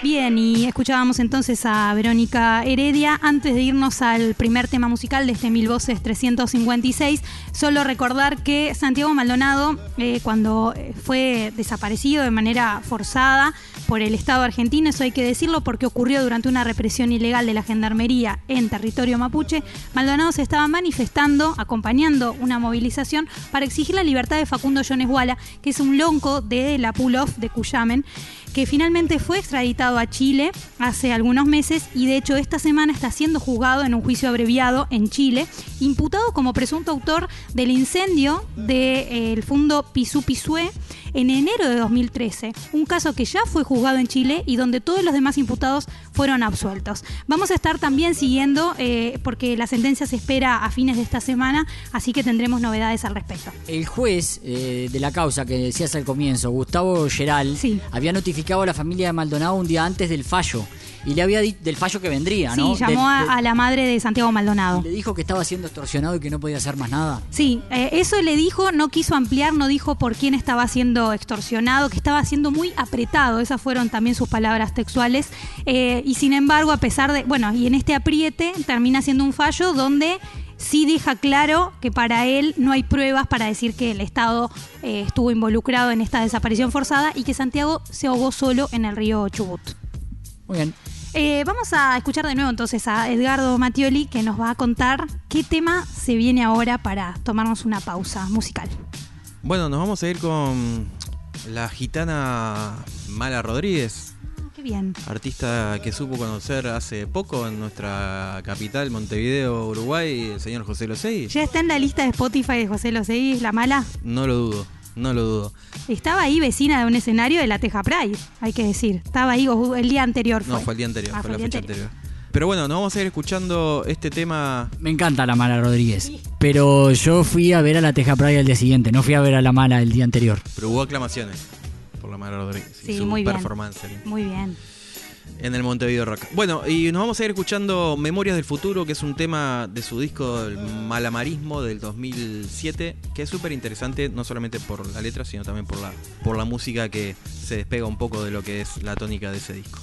[0.00, 3.18] Bien, y escuchábamos entonces a Verónica Heredia.
[3.20, 7.20] Antes de irnos al primer tema musical de este Mil Voces 356,
[7.50, 10.72] solo recordar que Santiago Maldonado, eh, cuando
[11.02, 13.54] fue desaparecido de manera forzada
[13.88, 17.54] por el Estado argentino, eso hay que decirlo, porque ocurrió durante una represión ilegal de
[17.54, 19.64] la gendarmería en territorio mapuche.
[19.94, 25.38] Maldonado se estaba manifestando, acompañando una movilización para exigir la libertad de Facundo Jones Walla,
[25.60, 28.04] que es un lonco de la pull-off de Cuyamen,
[28.54, 33.10] que finalmente fue extraditado a Chile hace algunos meses y de hecho esta semana está
[33.10, 35.46] siendo juzgado en un juicio abreviado en Chile,
[35.80, 40.70] imputado como presunto autor del incendio del fondo Pisú Pisué
[41.14, 45.02] en enero de 2013, un caso que ya fue juzgado en Chile y donde todos
[45.02, 47.04] los demás imputados fueron absueltos.
[47.26, 51.20] Vamos a estar también siguiendo, eh, porque la sentencia se espera a fines de esta
[51.20, 53.52] semana, así que tendremos novedades al respecto.
[53.66, 57.56] El juez eh, de la causa que decías al comienzo, Gustavo Geral,
[57.90, 60.64] había notificado a la familia de Maldonado un día antes del fallo
[61.06, 62.74] y le había dicho del fallo que vendría, ¿no?
[62.74, 64.82] Sí, llamó Del- a, a la madre de Santiago Maldonado.
[64.82, 67.22] Le dijo que estaba siendo extorsionado y que no podía hacer más nada.
[67.30, 71.88] Sí, eh, eso le dijo, no quiso ampliar, no dijo por quién estaba siendo extorsionado,
[71.88, 75.28] que estaba siendo muy apretado, esas fueron también sus palabras textuales,
[75.66, 79.32] eh, y sin embargo, a pesar de, bueno, y en este apriete termina siendo un
[79.32, 80.18] fallo donde
[80.58, 84.50] sí deja claro que para él no hay pruebas para decir que el Estado
[84.82, 88.96] eh, estuvo involucrado en esta desaparición forzada y que Santiago se ahogó solo en el
[88.96, 89.60] río Chubut.
[90.46, 90.74] Muy bien.
[91.14, 95.06] Eh, vamos a escuchar de nuevo entonces a Edgardo Mattioli que nos va a contar
[95.28, 98.68] qué tema se viene ahora para tomarnos una pausa musical.
[99.42, 100.86] Bueno, nos vamos a ir con
[101.48, 102.74] la gitana
[103.08, 104.14] Mala Rodríguez,
[104.68, 104.94] bien.
[105.06, 111.28] artista que supo conocer hace poco en nuestra capital, Montevideo, Uruguay, el señor José Losey.
[111.28, 113.84] ¿Ya está en la lista de Spotify de José Losey, La Mala?
[114.02, 115.52] No lo dudo, no lo dudo.
[115.88, 119.00] Estaba ahí vecina de un escenario de la Teja Pride, hay que decir.
[119.04, 120.42] Estaba ahí el día anterior.
[120.44, 120.54] Fue.
[120.54, 121.88] No, fue el día anterior, Ah, fue la el fecha anterior.
[122.30, 124.68] Pero bueno, nos vamos a ir escuchando este tema.
[124.80, 126.12] Me encanta la mala Rodríguez.
[126.38, 129.20] Pero yo fui a ver a la Teja Pride al día siguiente, no fui a
[129.22, 130.38] ver a la mala el día anterior.
[130.54, 131.46] Pero hubo aclamaciones
[132.08, 133.34] por la Mala Rodríguez y Sí, su muy bien.
[133.34, 134.56] performance en- Muy bien.
[135.40, 136.20] en el Montevideo Rock.
[136.32, 139.82] Bueno, y nos vamos a ir escuchando Memorias del Futuro, que es un tema de
[139.82, 145.26] su disco El Malamarismo del 2007, que es súper interesante, no solamente por la letra,
[145.26, 145.92] sino también por la,
[146.24, 147.14] por la música que
[147.46, 149.78] se despega un poco de lo que es la tónica de ese disco.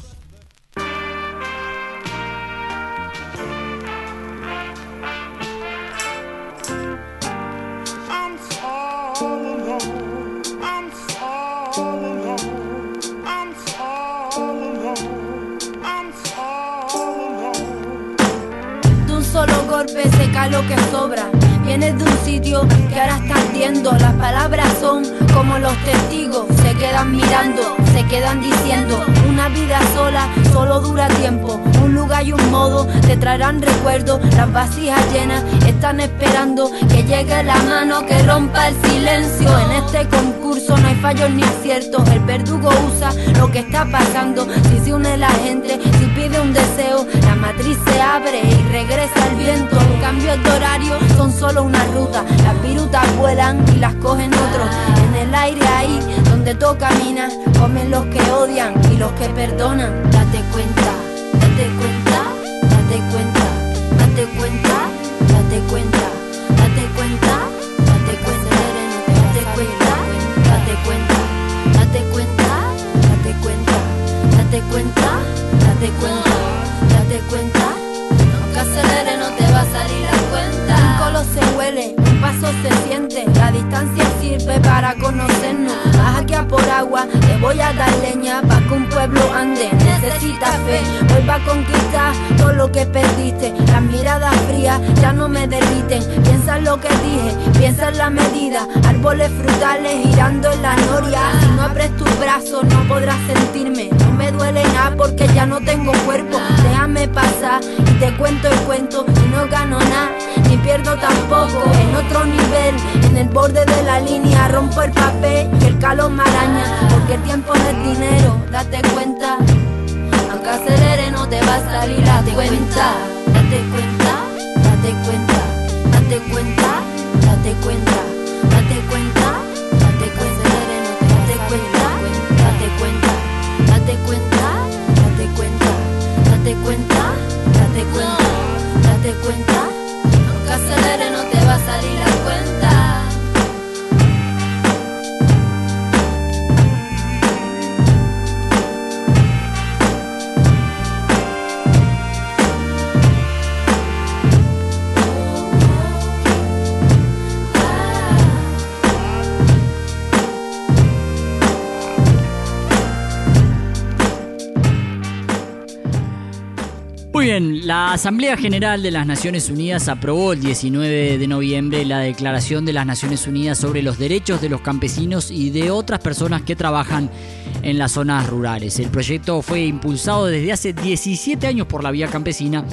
[20.49, 21.29] Lo que sobra.
[21.65, 23.91] Vienes de un sitio que ahora está ardiendo.
[23.93, 26.45] Las palabras son como los testigos.
[26.61, 29.03] Se quedan mirando, se quedan diciendo.
[29.35, 31.59] Una vida sola solo dura tiempo.
[31.83, 34.21] Un lugar y un modo te traerán recuerdos.
[34.33, 39.49] Las vasijas llenas están esperando que llegue la mano que rompa el silencio.
[39.59, 42.07] En este concurso no hay fallos ni aciertos.
[42.11, 44.47] El verdugo usa lo que está pasando.
[44.69, 49.27] Si se une la gente, si pide un deseo, la matriz se abre y regresa
[49.27, 49.77] el viento.
[49.99, 52.23] Cambios de horario son solo una ruta.
[52.41, 54.69] Las virutas vuelan y las cogen otros.
[55.09, 55.99] En el aire ahí
[56.45, 59.91] donde tú caminas, comen los que odian y los que perdonan.
[60.11, 60.93] Date cuenta,
[61.33, 62.21] date cuenta,
[62.69, 63.45] date cuenta,
[63.97, 64.75] date cuenta,
[65.33, 66.05] date cuenta,
[66.53, 67.33] date cuenta,
[67.89, 72.45] date cuenta, date cuenta, date cuenta, date cuenta,
[72.93, 73.73] date cuenta,
[74.37, 75.09] date cuenta,
[75.65, 76.29] date cuenta,
[76.93, 77.65] date cuenta.
[78.43, 80.73] Aunque acelere no te va a salir la cuenta.
[80.77, 83.14] Un colo se huele, un paso se siente.
[84.37, 85.73] Sirve para conocernos.
[85.97, 89.69] Vas aquí a por agua, te voy a dar leña para que un pueblo ande.
[89.71, 93.53] Necesita fe, vuelva a conquistar todo lo que perdiste.
[93.67, 96.03] Las miradas frías ya no me derriten.
[96.23, 98.67] Piensa en lo que dije, piensa en la medida.
[98.85, 101.21] Árboles frutales girando en la noria.
[101.39, 103.89] Si no abres tus brazos, no podrás sentirme.
[103.99, 106.37] No me duele nada porque ya no tengo cuerpo.
[106.61, 109.05] Déjame pasar y te cuento el cuento.
[109.25, 110.11] Y no gano nada,
[110.49, 111.63] ni pierdo tampoco.
[111.73, 112.75] En otro nivel,
[113.15, 116.63] en el borde de la línea, rompo el papel y el calor me araña.
[116.91, 119.37] Porque el tiempo es dinero, date cuenta.
[120.31, 122.93] Aunque acelere, no te va a salir la cuenta,
[167.95, 172.85] Asamblea General de las Naciones Unidas aprobó el 19 de noviembre la Declaración de las
[172.85, 177.09] Naciones Unidas sobre los derechos de los campesinos y de otras personas que trabajan
[177.61, 178.79] en las zonas rurales.
[178.79, 182.65] El proyecto fue impulsado desde hace 17 años por la Vía Campesina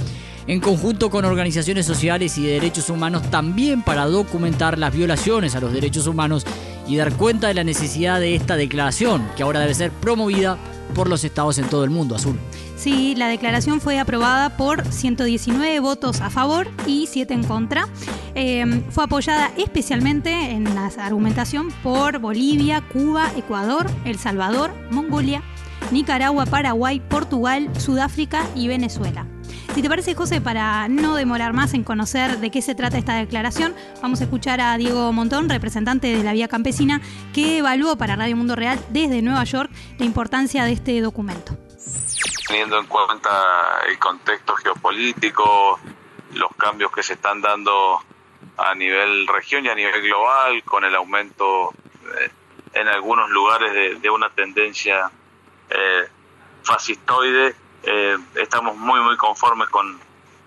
[0.48, 5.60] en conjunto con organizaciones sociales y de derechos humanos también para documentar las violaciones a
[5.60, 6.44] los derechos humanos
[6.88, 10.58] y dar cuenta de la necesidad de esta declaración, que ahora debe ser promovida
[10.96, 12.40] por los estados en todo el mundo, Azul.
[12.82, 17.86] Sí, la declaración fue aprobada por 119 votos a favor y 7 en contra.
[18.34, 25.44] Eh, fue apoyada especialmente en la argumentación por Bolivia, Cuba, Ecuador, El Salvador, Mongolia,
[25.92, 29.28] Nicaragua, Paraguay, Portugal, Sudáfrica y Venezuela.
[29.76, 33.14] Si te parece, José, para no demorar más en conocer de qué se trata esta
[33.14, 37.00] declaración, vamos a escuchar a Diego Montón, representante de la Vía Campesina,
[37.32, 41.56] que evaluó para Radio Mundo Real desde Nueva York la importancia de este documento.
[42.52, 45.80] Teniendo en cuenta el contexto geopolítico,
[46.34, 47.98] los cambios que se están dando
[48.58, 51.72] a nivel región y a nivel global, con el aumento
[52.20, 52.30] eh,
[52.74, 55.10] en algunos lugares de, una tendencia
[55.70, 56.06] eh,
[56.62, 59.98] fascistoide, eh, estamos muy muy conformes con,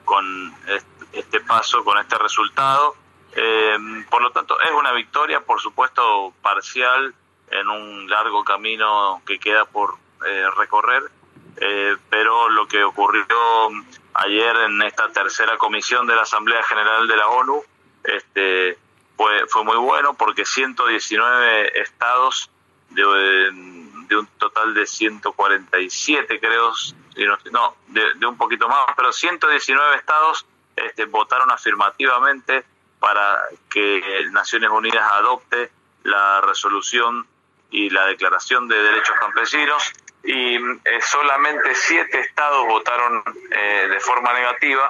[0.03, 0.53] con
[1.11, 2.95] este paso, con este resultado.
[3.35, 3.77] Eh,
[4.11, 7.15] por lo tanto, es una victoria, por supuesto, parcial
[7.49, 10.05] en un largo camino que queda por
[11.57, 13.25] eh, pero lo que ocurrió
[14.13, 17.63] ayer en esta tercera comisión de la Asamblea General de la ONU
[18.03, 18.77] este,
[19.15, 22.49] fue, fue muy bueno porque 119 estados
[22.89, 23.51] de,
[24.07, 26.71] de un total de 147, creo,
[27.51, 30.45] no, de, un poquito más, pero 119 estados
[30.75, 32.65] este, votaron afirmativamente
[32.99, 33.39] para
[33.69, 34.01] que
[34.31, 35.71] Naciones Unidas adopte
[36.03, 37.27] la resolución
[37.71, 39.93] y la declaración de derechos campesinos
[40.25, 44.89] y eh, solamente siete estados votaron eh, de forma negativa.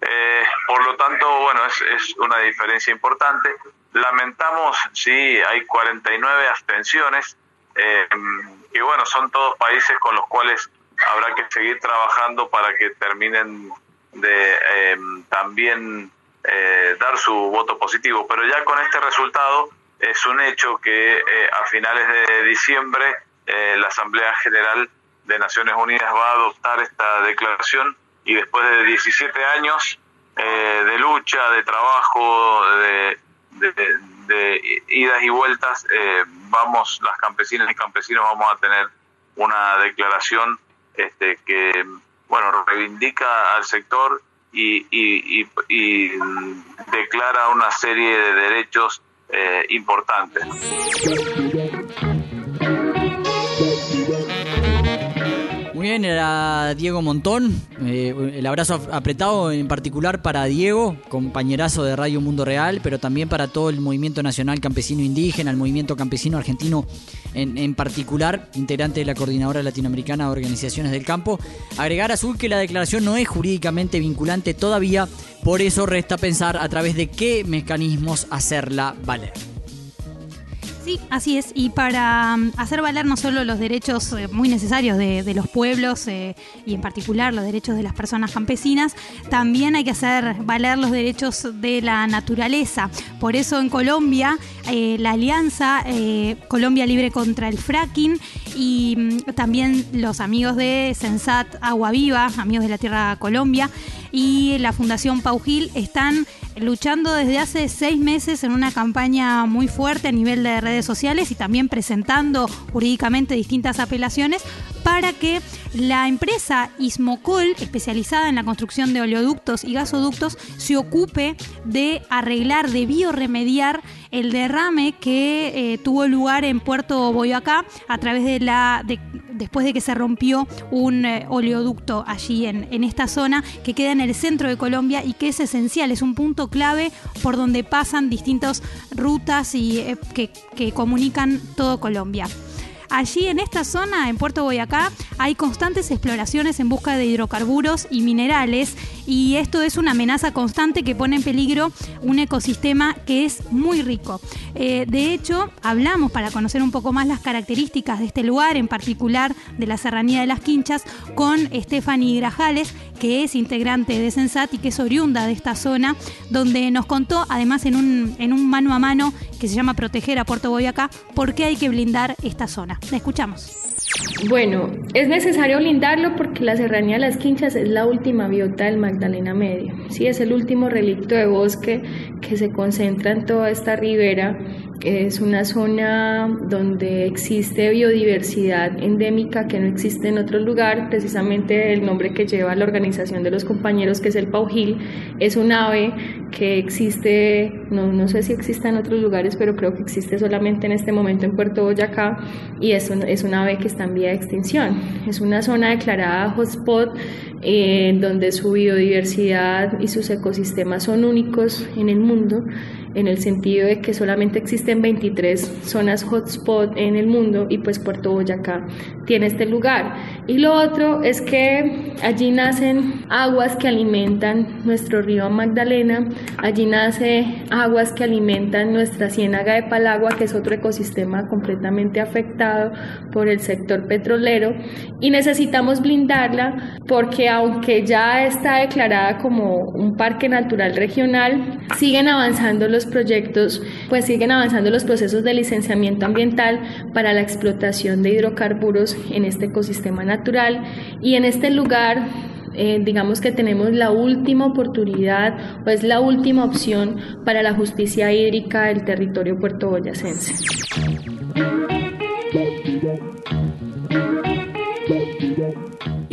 [0.00, 3.54] Eh, por lo tanto, bueno, es, es una diferencia importante.
[3.92, 7.36] Lamentamos, sí, hay 49 abstenciones
[8.72, 10.70] y bueno, son todos países con los cuales
[11.12, 13.70] habrá que seguir trabajando para que terminen
[14.12, 14.96] de
[15.28, 16.10] también
[16.48, 18.26] eh, dar su voto positivo.
[18.28, 23.04] Pero ya con este resultado es un hecho que eh, a finales de diciembre
[23.46, 24.88] eh, la Asamblea General
[25.24, 29.98] de Naciones Unidas va a adoptar esta declaración y después de 17 años
[30.36, 33.18] de lucha, de trabajo, de,
[34.26, 35.86] de idas y vueltas,
[36.50, 38.88] vamos, las campesinas y campesinos vamos a tener
[39.36, 40.58] una declaración
[40.94, 41.84] este, que
[42.28, 44.22] bueno reivindica al sector
[44.52, 46.12] y, y, y,
[46.90, 50.44] declara una serie de derechos eh, importantes.
[55.88, 57.54] Era Diego Montón.
[57.84, 63.28] Eh, el abrazo apretado en particular para Diego, compañerazo de Radio Mundo Real, pero también
[63.28, 66.86] para todo el movimiento nacional campesino indígena, el movimiento campesino argentino
[67.34, 71.38] en, en particular, integrante de la Coordinadora Latinoamericana de Organizaciones del Campo.
[71.76, 75.08] Agregar Azul que la declaración no es jurídicamente vinculante todavía,
[75.44, 79.55] por eso resta pensar a través de qué mecanismos hacerla valer.
[80.86, 81.50] Sí, así es.
[81.52, 86.06] Y para um, hacer valer no solo los derechos eh, muy necesarios de, los pueblos
[86.06, 88.94] eh, y en particular los derechos de las personas campesinas,
[89.28, 92.88] también hay que hacer valer los derechos de la naturaleza.
[93.18, 94.38] Por eso en Colombia,
[94.70, 95.84] eh, la alianza
[96.46, 98.20] Colombia Libre contra el Fracking
[98.56, 103.70] y mm, también los amigos de Sensat Agua Viva, amigos de la Tierra Colombia,
[104.12, 106.26] y la Fundación Paujil están
[106.56, 111.30] luchando desde hace seis meses en una campaña muy fuerte a nivel de redes sociales
[111.30, 114.42] y también presentando jurídicamente distintas apelaciones
[114.86, 115.40] para que
[115.74, 122.70] la empresa Ismocol, especializada en la construcción de oleoductos y gasoductos, se ocupe de arreglar,
[122.70, 123.82] de bioremediar
[124.12, 128.84] el derrame que eh, tuvo lugar en Puerto Boyacá a través de la
[129.32, 134.00] después de que se rompió un eh, oleoducto allí en, esta zona que queda en
[134.00, 136.92] el centro de Colombia y que es esencial, es un punto clave
[137.24, 138.62] por donde pasan distintas
[138.92, 142.28] rutas y, eh, que, que comunican todo Colombia.
[142.90, 148.02] Allí en esta zona, en Puerto Boyacá, hay constantes exploraciones en busca de hidrocarburos y
[148.02, 148.76] minerales
[149.06, 151.72] y esto es una amenaza constante que pone en peligro
[152.02, 154.20] un ecosistema que es muy rico.
[154.54, 158.68] Eh, de hecho, hablamos para conocer un poco más las características de este lugar, en
[158.68, 160.82] particular de la Serranía de las Quinchas,
[161.14, 165.96] con Stephanie Grajales, que es integrante de Sensat y que es oriunda de esta zona,
[166.30, 170.18] donde nos contó, además en un, en un mano a mano que se llama Proteger
[170.18, 172.78] a Puerto Boyacá, por qué hay que blindar esta zona.
[172.90, 173.65] La escuchamos.
[174.28, 178.78] Bueno, es necesario blindarlo porque la serranía de las Quinchas es la última biota del
[178.78, 179.74] Magdalena Medio.
[179.90, 181.82] Sí, es el último relicto de bosque
[182.20, 184.38] que se concentra en toda esta ribera.
[184.82, 190.88] Es una zona donde existe biodiversidad endémica que no existe en otro lugar.
[190.88, 194.78] Precisamente el nombre que lleva la organización de los compañeros, que es el paujil,
[195.20, 195.92] es un ave
[196.30, 200.66] que existe, no, no sé si existe en otros lugares, pero creo que existe solamente
[200.66, 202.18] en este momento en Puerto Boyacá
[202.60, 204.80] y es un, es un ave que está en vía de extinción.
[205.06, 206.96] Es una zona declarada hotspot
[207.42, 212.44] eh, donde su biodiversidad y sus ecosistemas son únicos en el mundo
[212.96, 217.78] en el sentido de que solamente existen 23 zonas hotspot en el mundo y pues
[217.78, 218.66] Puerto Boyacá
[219.04, 219.94] tiene este lugar.
[220.26, 227.44] Y lo otro es que allí nacen aguas que alimentan nuestro río Magdalena, allí nace
[227.50, 232.72] aguas que alimentan nuestra ciénaga de Palagua, que es otro ecosistema completamente afectado
[233.12, 234.54] por el sector petrolero
[235.00, 242.68] y necesitamos blindarla porque aunque ya está declarada como un parque natural regional, siguen avanzando
[242.68, 246.60] los proyectos, pues siguen avanzando los procesos de licenciamiento ambiental
[246.94, 250.62] para la explotación de hidrocarburos en este ecosistema natural
[251.00, 252.06] y en este lugar
[252.58, 258.10] eh, digamos que tenemos la última oportunidad o es la última opción para la justicia
[258.12, 260.32] hídrica del territorio puertoboyacense.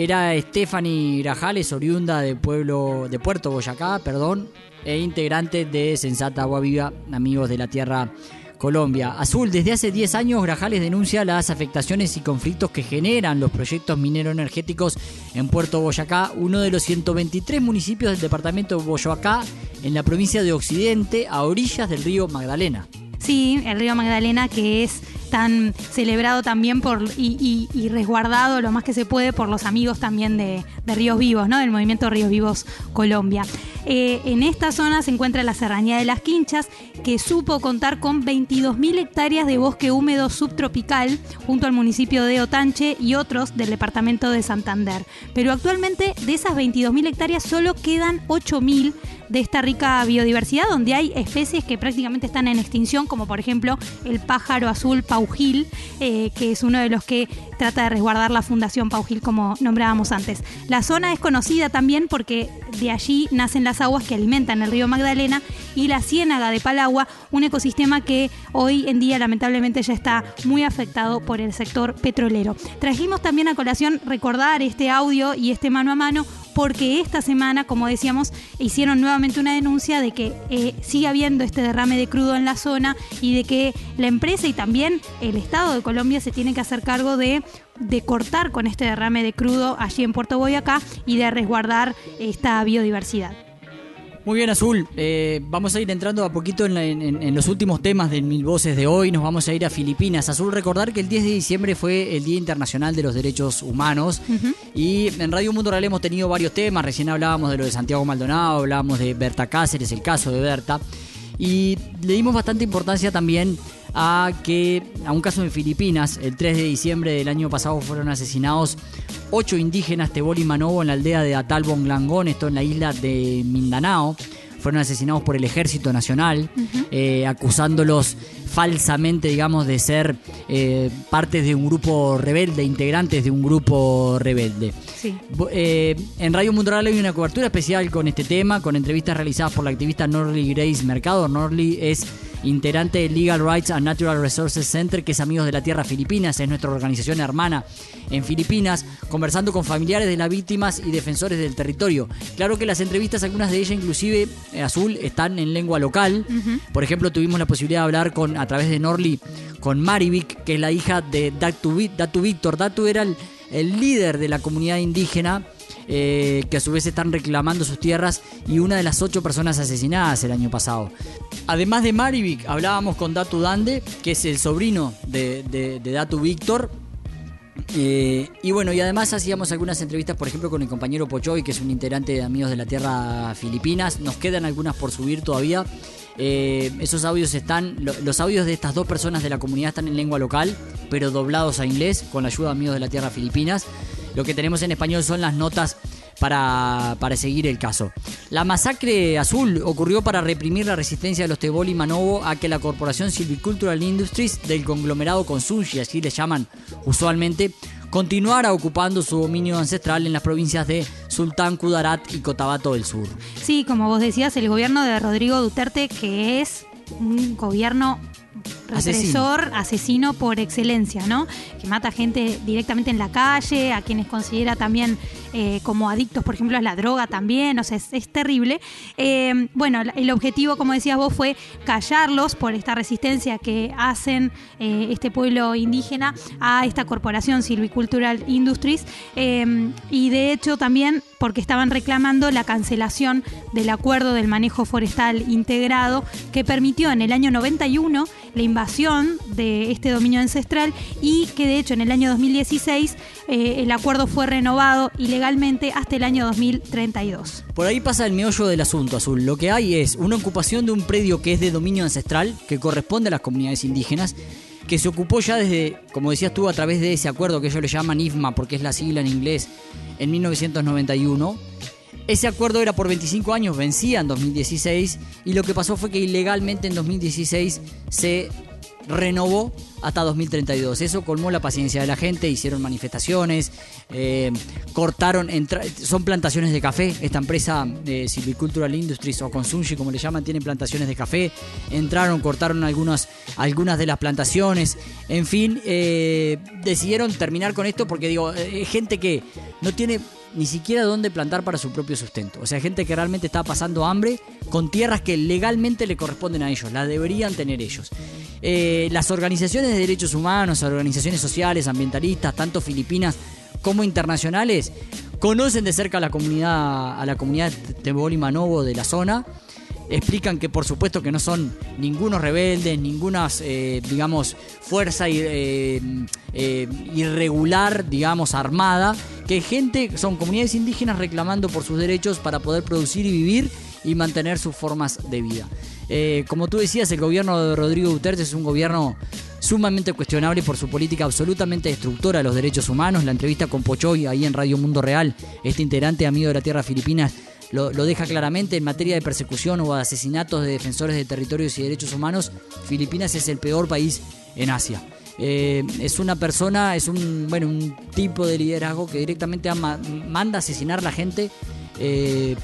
[0.04, 4.50] Era Stephanie Grajales, oriunda de pueblo de Puerto Boyacá, perdón,
[4.84, 8.12] e integrante de Sensata Agua Viva, amigos de la Tierra
[8.58, 9.14] Colombia.
[9.18, 13.98] Azul, desde hace 10 años Grajales denuncia las afectaciones y conflictos que generan los proyectos
[13.98, 14.98] minero-energéticos
[15.36, 19.42] en Puerto Boyacá, uno de los 123 municipios del departamento de Boyacá,
[19.84, 22.90] en la provincia de Occidente, a orillas del río Magdalena.
[23.20, 25.00] Sí, el río Magdalena que es
[25.34, 26.80] tan celebrado también
[27.18, 31.50] y, resguardado lo más que se puede por los amigos también de, de Ríos Vivos,
[31.50, 31.58] ¿no?
[31.58, 33.42] Del movimiento Ríos Vivos Colombia.
[33.88, 36.70] Eh, en esta zona se encuentra la Serranía de las Quinchas,
[37.04, 41.18] que supo contar con 22.000 hectáreas de bosque húmedo subtropical
[41.48, 45.04] junto al municipio de Otanche y otros del departamento de Santander.
[45.34, 48.94] Pero actualmente de esas 22.000 hectáreas solo quedan 8.000
[49.34, 53.80] de esta rica biodiversidad donde hay especies que prácticamente están en extinción, como por ejemplo
[54.06, 55.66] el pájaro azul paujil,
[56.00, 57.28] eh, que es uno de los que
[57.58, 60.44] trata de resguardar la Fundación Paujil, como nombrábamos antes.
[60.68, 62.48] La zona es conocida también porque
[62.80, 65.42] de allí nacen las aguas que alimentan el río Magdalena
[65.74, 70.64] y la ciénaga de Palagua, un ecosistema que hoy en día lamentablemente ya está muy
[70.64, 72.56] afectado por el sector petrolero.
[72.80, 76.24] Trajimos también a colación recordar este audio y este mano a mano
[76.56, 81.62] porque esta semana, como decíamos, hicieron nuevamente una denuncia de que eh, sigue habiendo este
[81.62, 85.74] derrame de crudo en la zona y de que la empresa y también el Estado
[85.74, 87.44] de Colombia se tiene que hacer cargo de
[88.06, 93.53] cortar con este derrame de crudo allí en Puerto Boyacá y de resguardar esta biodiversidad.
[94.26, 94.88] Muy bien, Azul.
[94.96, 98.46] Eh, vamos a ir entrando a poquito en, la- en- los últimos temas de Mil
[98.46, 99.12] Voces de hoy.
[99.12, 100.30] Nos vamos a ir a Filipinas.
[100.30, 104.22] Azul, recordar que el 10 de diciembre fue el Día Internacional de los Derechos Humanos.
[104.74, 106.86] Y en Radio Mundo Real hemos tenido varios temas.
[106.86, 110.80] Recién hablábamos de lo de Santiago Maldonado, hablábamos de Berta Cáceres, el caso de Berta.
[111.38, 113.58] Y le dimos bastante importancia también
[113.94, 118.10] a que a un caso en Filipinas, el 3 de diciembre del año pasado fueron
[118.10, 118.78] asesinados
[119.32, 122.94] ocho indígenas Tebol y Manobo en la aldea de Atalbon Langón, esto en la isla
[122.94, 124.16] de Mindanao.
[124.60, 126.50] Fueron asesinados por el Ejército Nacional,
[126.90, 128.16] eh, acusándolos
[128.48, 130.16] falsamente, digamos, de ser
[130.48, 134.74] eh, partes de un grupo rebelde, integrantes de un grupo rebelde.
[134.96, 135.18] Sí.
[135.52, 139.52] Eh, en Radio Mundo Real hay una cobertura especial con este tema, con entrevistas realizadas
[139.52, 141.28] por la activista Norley Grace Mercado.
[141.28, 142.06] Norley es
[142.44, 146.40] integrante del Legal Rights and Natural Resources Center, que es Amigos de la Tierra Filipinas,
[146.40, 147.64] es nuestra organización hermana
[148.10, 152.08] en Filipinas, conversando con familiares de las víctimas y defensores del territorio.
[152.36, 156.26] Claro que las entrevistas, algunas de ellas inclusive, eh, Azul, están en lengua local.
[156.72, 159.20] Por ejemplo, tuvimos la posibilidad de hablar con a través de Norley
[159.60, 162.58] con Marivic, que es la hija de Datu, Datu Víctor.
[162.58, 163.16] Datu era el,
[163.52, 165.46] el líder de la comunidad indígena.
[165.88, 169.60] Eh, que a su vez están reclamando sus tierras y una de las ocho personas
[169.60, 170.92] asesinadas el año pasado.
[171.48, 176.72] Además de Marivic, hablábamos con Datu Dande, que es el sobrino de, Datu Víctor,
[177.76, 181.52] eh, y bueno, y además hacíamos algunas entrevistas, por ejemplo, con el compañero Pochoy, que
[181.52, 184.00] es un integrante de Amigos de la Tierra Filipinas.
[184.00, 185.66] Nos quedan algunas por subir todavía.
[186.18, 189.88] Eh, esos audios están, lo- los audios de estas dos personas de la comunidad están
[189.88, 190.56] en lengua local,
[190.90, 193.66] pero doblados a inglés, con la ayuda de Amigos de la Tierra Filipinas.
[194.16, 195.78] Lo que tenemos en español son las notas
[196.20, 197.92] para, para seguir el caso.
[198.30, 202.48] La masacre azul ocurrió para reprimir la resistencia de los Tebol y Manobo a que
[202.48, 206.48] la corporación Silvicultural Industries del conglomerado Consunji, así le llaman
[206.86, 207.52] usualmente,
[207.90, 213.08] continuara ocupando su dominio ancestral en las provincias de Sultán Kudarat y Cotabato del Sur.
[213.42, 216.66] Sí, como vos decías, el gobierno de Rodrigo Duterte, que es
[217.00, 218.00] un gobierno
[218.74, 220.14] represor, asesino.
[220.14, 221.28] por excelencia, ¿no?
[221.62, 224.98] Que mata gente directamente en la calle, a quienes considera también
[225.34, 228.62] eh, como adictos, por ejemplo, a la droga también, o sea, es, terrible.
[228.98, 234.90] Eh, bueno, el objetivo, como decías vos, fue callarlos por esta resistencia que hacen eh,
[234.92, 242.30] este pueblo indígena a esta corporación Silvicultural Industries y de hecho también porque estaban reclamando
[242.32, 248.06] la cancelación del acuerdo del manejo forestal integrado que permitió en el año 91
[248.36, 252.96] la invasión de este dominio ancestral y que de hecho en el año 2016
[253.28, 257.44] eh, el acuerdo fue renovado ilegalmente hasta el año 2032.
[257.54, 259.26] Por ahí pasa el meollo del asunto, Azul.
[259.26, 262.60] Lo que hay es una ocupación de un predio que es de dominio ancestral, que
[262.60, 264.16] corresponde a las comunidades indígenas,
[264.68, 267.62] que se ocupó ya desde, como decías tú, a través de ese acuerdo que ellos
[267.62, 269.50] le llaman IFMA, porque es la sigla en inglés,
[270.00, 271.38] en 1991.
[272.06, 276.00] Ese acuerdo era por 25 años, vencía en 2016, y lo que pasó fue que
[276.00, 278.30] ilegalmente en 2016 se
[278.88, 280.82] renovó hasta 2032.
[280.82, 283.52] Eso colmó la paciencia de la gente, hicieron manifestaciones,
[283.90, 284.32] eh,
[284.74, 285.30] cortaron,
[285.82, 286.94] son plantaciones de café.
[287.02, 291.32] Esta empresa de Silvicultural Industries o Consunji, como le llaman, tienen plantaciones de café.
[291.70, 294.78] Entraron, cortaron algunas, algunas de las plantaciones.
[295.10, 299.24] En fin, eh, decidieron terminar con esto porque digo, eh, gente que
[299.62, 300.00] no tiene
[300.36, 302.40] ni siquiera dónde plantar para su propio sustento.
[302.42, 304.20] O sea, gente que realmente está pasando hambre
[304.50, 307.90] con tierras que legalmente le corresponden a ellos, las deberían tener ellos.
[308.42, 313.16] Eh, las organizaciones de derechos humanos, organizaciones sociales, ambientalistas, tanto filipinas
[313.62, 314.72] como internacionales,
[315.20, 319.26] conocen de cerca a la comunidad, a la comunidad Tebol y Manobo de la zona.
[319.94, 325.80] Explican que por supuesto que no son ningunos rebeldes, ninguna, eh, digamos, fuerza eh,
[326.34, 328.96] eh, irregular, digamos, armada,
[329.28, 333.52] que gente, son comunidades indígenas reclamando por sus derechos para poder producir y vivir
[333.84, 335.48] y mantener sus formas de vida.
[336.28, 338.96] Como tú decías, el gobierno de Rodrigo Duterte es un gobierno
[339.38, 343.04] sumamente cuestionable por su política absolutamente destructora de los derechos humanos.
[343.04, 345.14] La entrevista con Pochoy ahí en Radio Mundo Real,
[345.44, 347.14] este integrante amigo de la tierra Filipinas,
[347.54, 351.64] lo, lo deja claramente en materia de persecución o asesinatos de defensores de territorios y
[351.64, 352.32] derechos humanos.
[352.66, 354.02] Filipinas es el peor país
[354.36, 354.82] en Asia.
[355.20, 360.40] Eh, es una persona, es un, bueno, un tipo de liderazgo que directamente manda a
[360.40, 361.30] asesinar a la gente.
[361.80, 362.36] eh,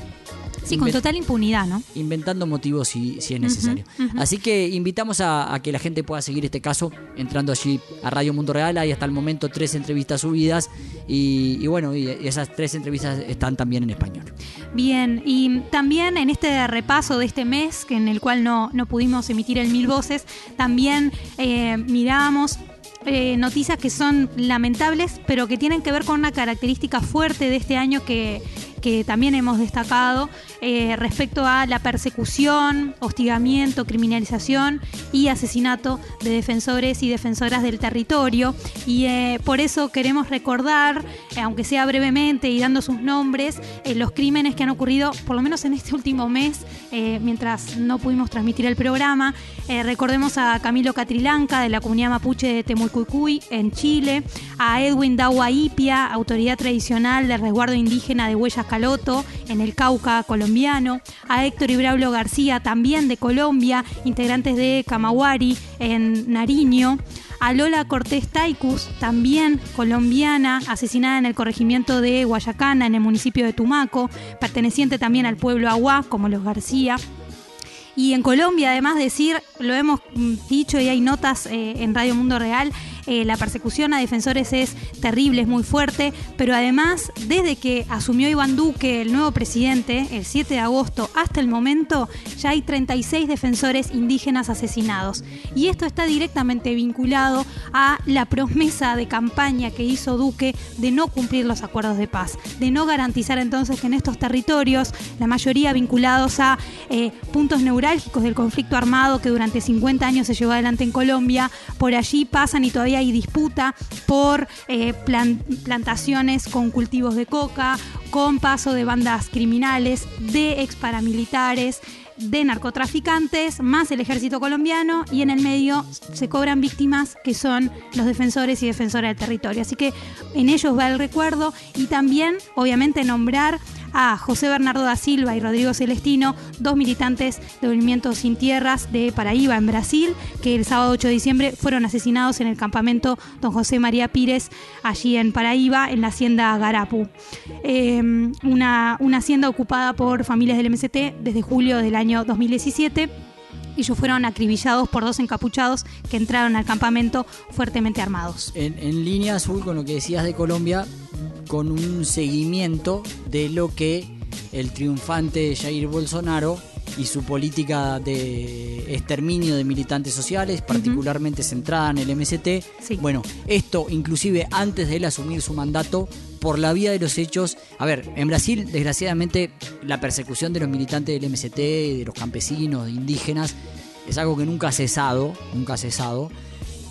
[0.69, 1.81] Sí, con total impunidad, ¿no?
[1.95, 3.83] inventando motivos si, si es necesario.
[4.17, 8.09] Así que invitamos a, a que la gente pueda seguir este caso entrando allí a
[8.09, 8.77] Radio Mundo Real.
[8.77, 10.69] Hay hasta el momento tres entrevistas subidas
[11.07, 14.25] y, y bueno, y esas tres entrevistas están también en español.
[14.73, 18.85] Bien, y también en este repaso de este mes, que en el cual no, no
[18.85, 20.25] pudimos emitir el Mil Voces,
[20.57, 22.59] también eh, mirábamos
[23.05, 27.55] eh, noticias que son lamentables, pero que tienen que ver con una característica fuerte de
[27.55, 28.41] este año que,
[28.79, 30.29] que también hemos destacado
[30.61, 38.55] eh, respecto a la persecución, hostigamiento, criminalización y asesinato de defensores y defensoras del territorio.
[38.85, 41.03] Y eh, por eso queremos recordar,
[41.35, 43.61] eh, aunque sea brevemente y dando sus nombres,
[43.95, 48.29] los crímenes que han ocurrido, por lo menos en este último mes, mientras no pudimos
[48.29, 49.33] transmitir el programa.
[49.67, 54.23] Recordemos a Camilo Catrilanca, de la comunidad mapuche de Temucuicuy, en Chile,
[54.57, 60.23] a Edwin Dawa Ipia, autoridad tradicional del resguardo indígena de Huellas Caloto, en el Cauca
[60.23, 66.97] colombiano, a Héctor Ibraulo García, también de Colombia, integrantes de Camawari, en Nariño,
[67.39, 73.45] a Lola Cortés Taicus, también colombiana, asesinada en el corregimiento de Guayacana, en el municipio
[73.45, 74.09] de Tumaco,
[74.39, 76.97] perteneciente también al pueblo Aguá, como los García.
[77.95, 79.99] Y en Colombia, además decir, lo hemos
[80.49, 82.71] dicho y hay notas eh, en Radio Mundo Real,
[83.09, 88.29] eh, la persecución a defensores es terrible, es muy fuerte, pero además, desde que asumió
[88.29, 92.07] Iván Duque, el nuevo presidente, el 7 de agosto, hasta el momento,
[92.37, 95.23] ya hay 36 defensores indígenas asesinados.
[95.55, 101.07] Y esto está directamente vinculado a la promesa de campaña que hizo Duque de no
[101.07, 105.73] cumplir los acuerdos de paz, de no garantizar entonces que en estos territorios, la mayoría
[105.73, 106.59] vinculados a
[106.91, 111.49] eh, puntos neurálgicos del conflicto armado que durante 50 años se llevó adelante en Colombia,
[111.79, 113.75] por allí pasan y todavía hay disputa
[114.05, 117.77] por eh, plan- plantaciones con cultivos de coca,
[118.11, 121.79] con paso de bandas criminales, de ex paramilitares,
[122.17, 127.71] de narcotraficantes, más el ejército colombiano y en el medio se cobran víctimas que son
[127.95, 129.61] los defensores y defensoras del territorio.
[129.61, 129.93] Así que
[130.33, 133.59] en ellos va el recuerdo y también, obviamente, nombrar
[133.93, 139.11] a José Bernardo da Silva y Rodrigo Celestino, dos militantes del movimiento Sin Tierras de
[139.11, 143.51] Paraíba, en Brasil, que el sábado 8 de diciembre fueron asesinados en el campamento Don
[143.51, 144.49] José María Pires,
[144.83, 147.07] allí en Paraíba, en la hacienda Garapu.
[147.63, 148.01] Eh,
[148.43, 153.09] una, una hacienda ocupada por familias del MST desde julio del año 2017
[153.77, 158.51] ellos fueron acribillados por dos encapuchados que entraron al campamento fuertemente armados.
[158.55, 160.85] En, en línea azul con lo que decías de Colombia,
[161.49, 164.05] con un seguimiento de lo que
[164.51, 166.59] el triunfante Jair Bolsonaro
[166.95, 172.99] y su política de exterminio de militantes sociales, particularmente centrada en el MST.
[173.01, 176.07] Bueno, esto inclusive antes de él asumir su mandato,
[176.39, 177.57] por la vía de los hechos.
[177.79, 179.51] A ver, en Brasil, desgraciadamente,
[179.83, 183.55] la persecución de los militantes del MST, de los campesinos, de indígenas,
[184.07, 186.29] es algo que nunca ha cesado, nunca ha cesado.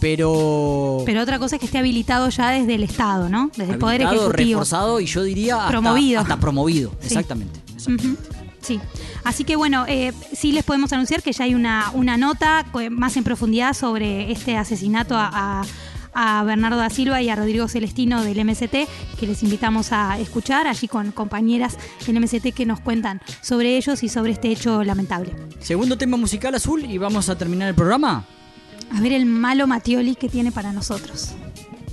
[0.01, 1.03] Pero.
[1.07, 3.51] Pero otra cosa es que esté habilitado ya desde el Estado, ¿no?
[3.57, 4.33] Desde el Poder Ejecutivo.
[4.33, 6.21] reforzado y yo diría hasta Promovido.
[6.21, 7.07] Hasta promovido, Sí.
[7.09, 7.61] exactamente.
[8.61, 8.81] Sí,
[9.25, 12.81] así que bueno, eh, sí les podemos anunciar que ya hay una, una nota co-
[12.91, 15.65] más en profundidad sobre este asesinato a, a-
[16.15, 18.89] a Bernardo da Silva y a Rodrigo Celestino del MST,
[19.21, 24.03] que les invitamos a escuchar allí con compañeras del MST que nos cuentan sobre ellos
[24.03, 25.33] y sobre este hecho lamentable.
[25.61, 28.25] Segundo tema musical azul y vamos a terminar el programa.
[28.95, 31.35] A ver el malo Matioli que tiene para nosotros.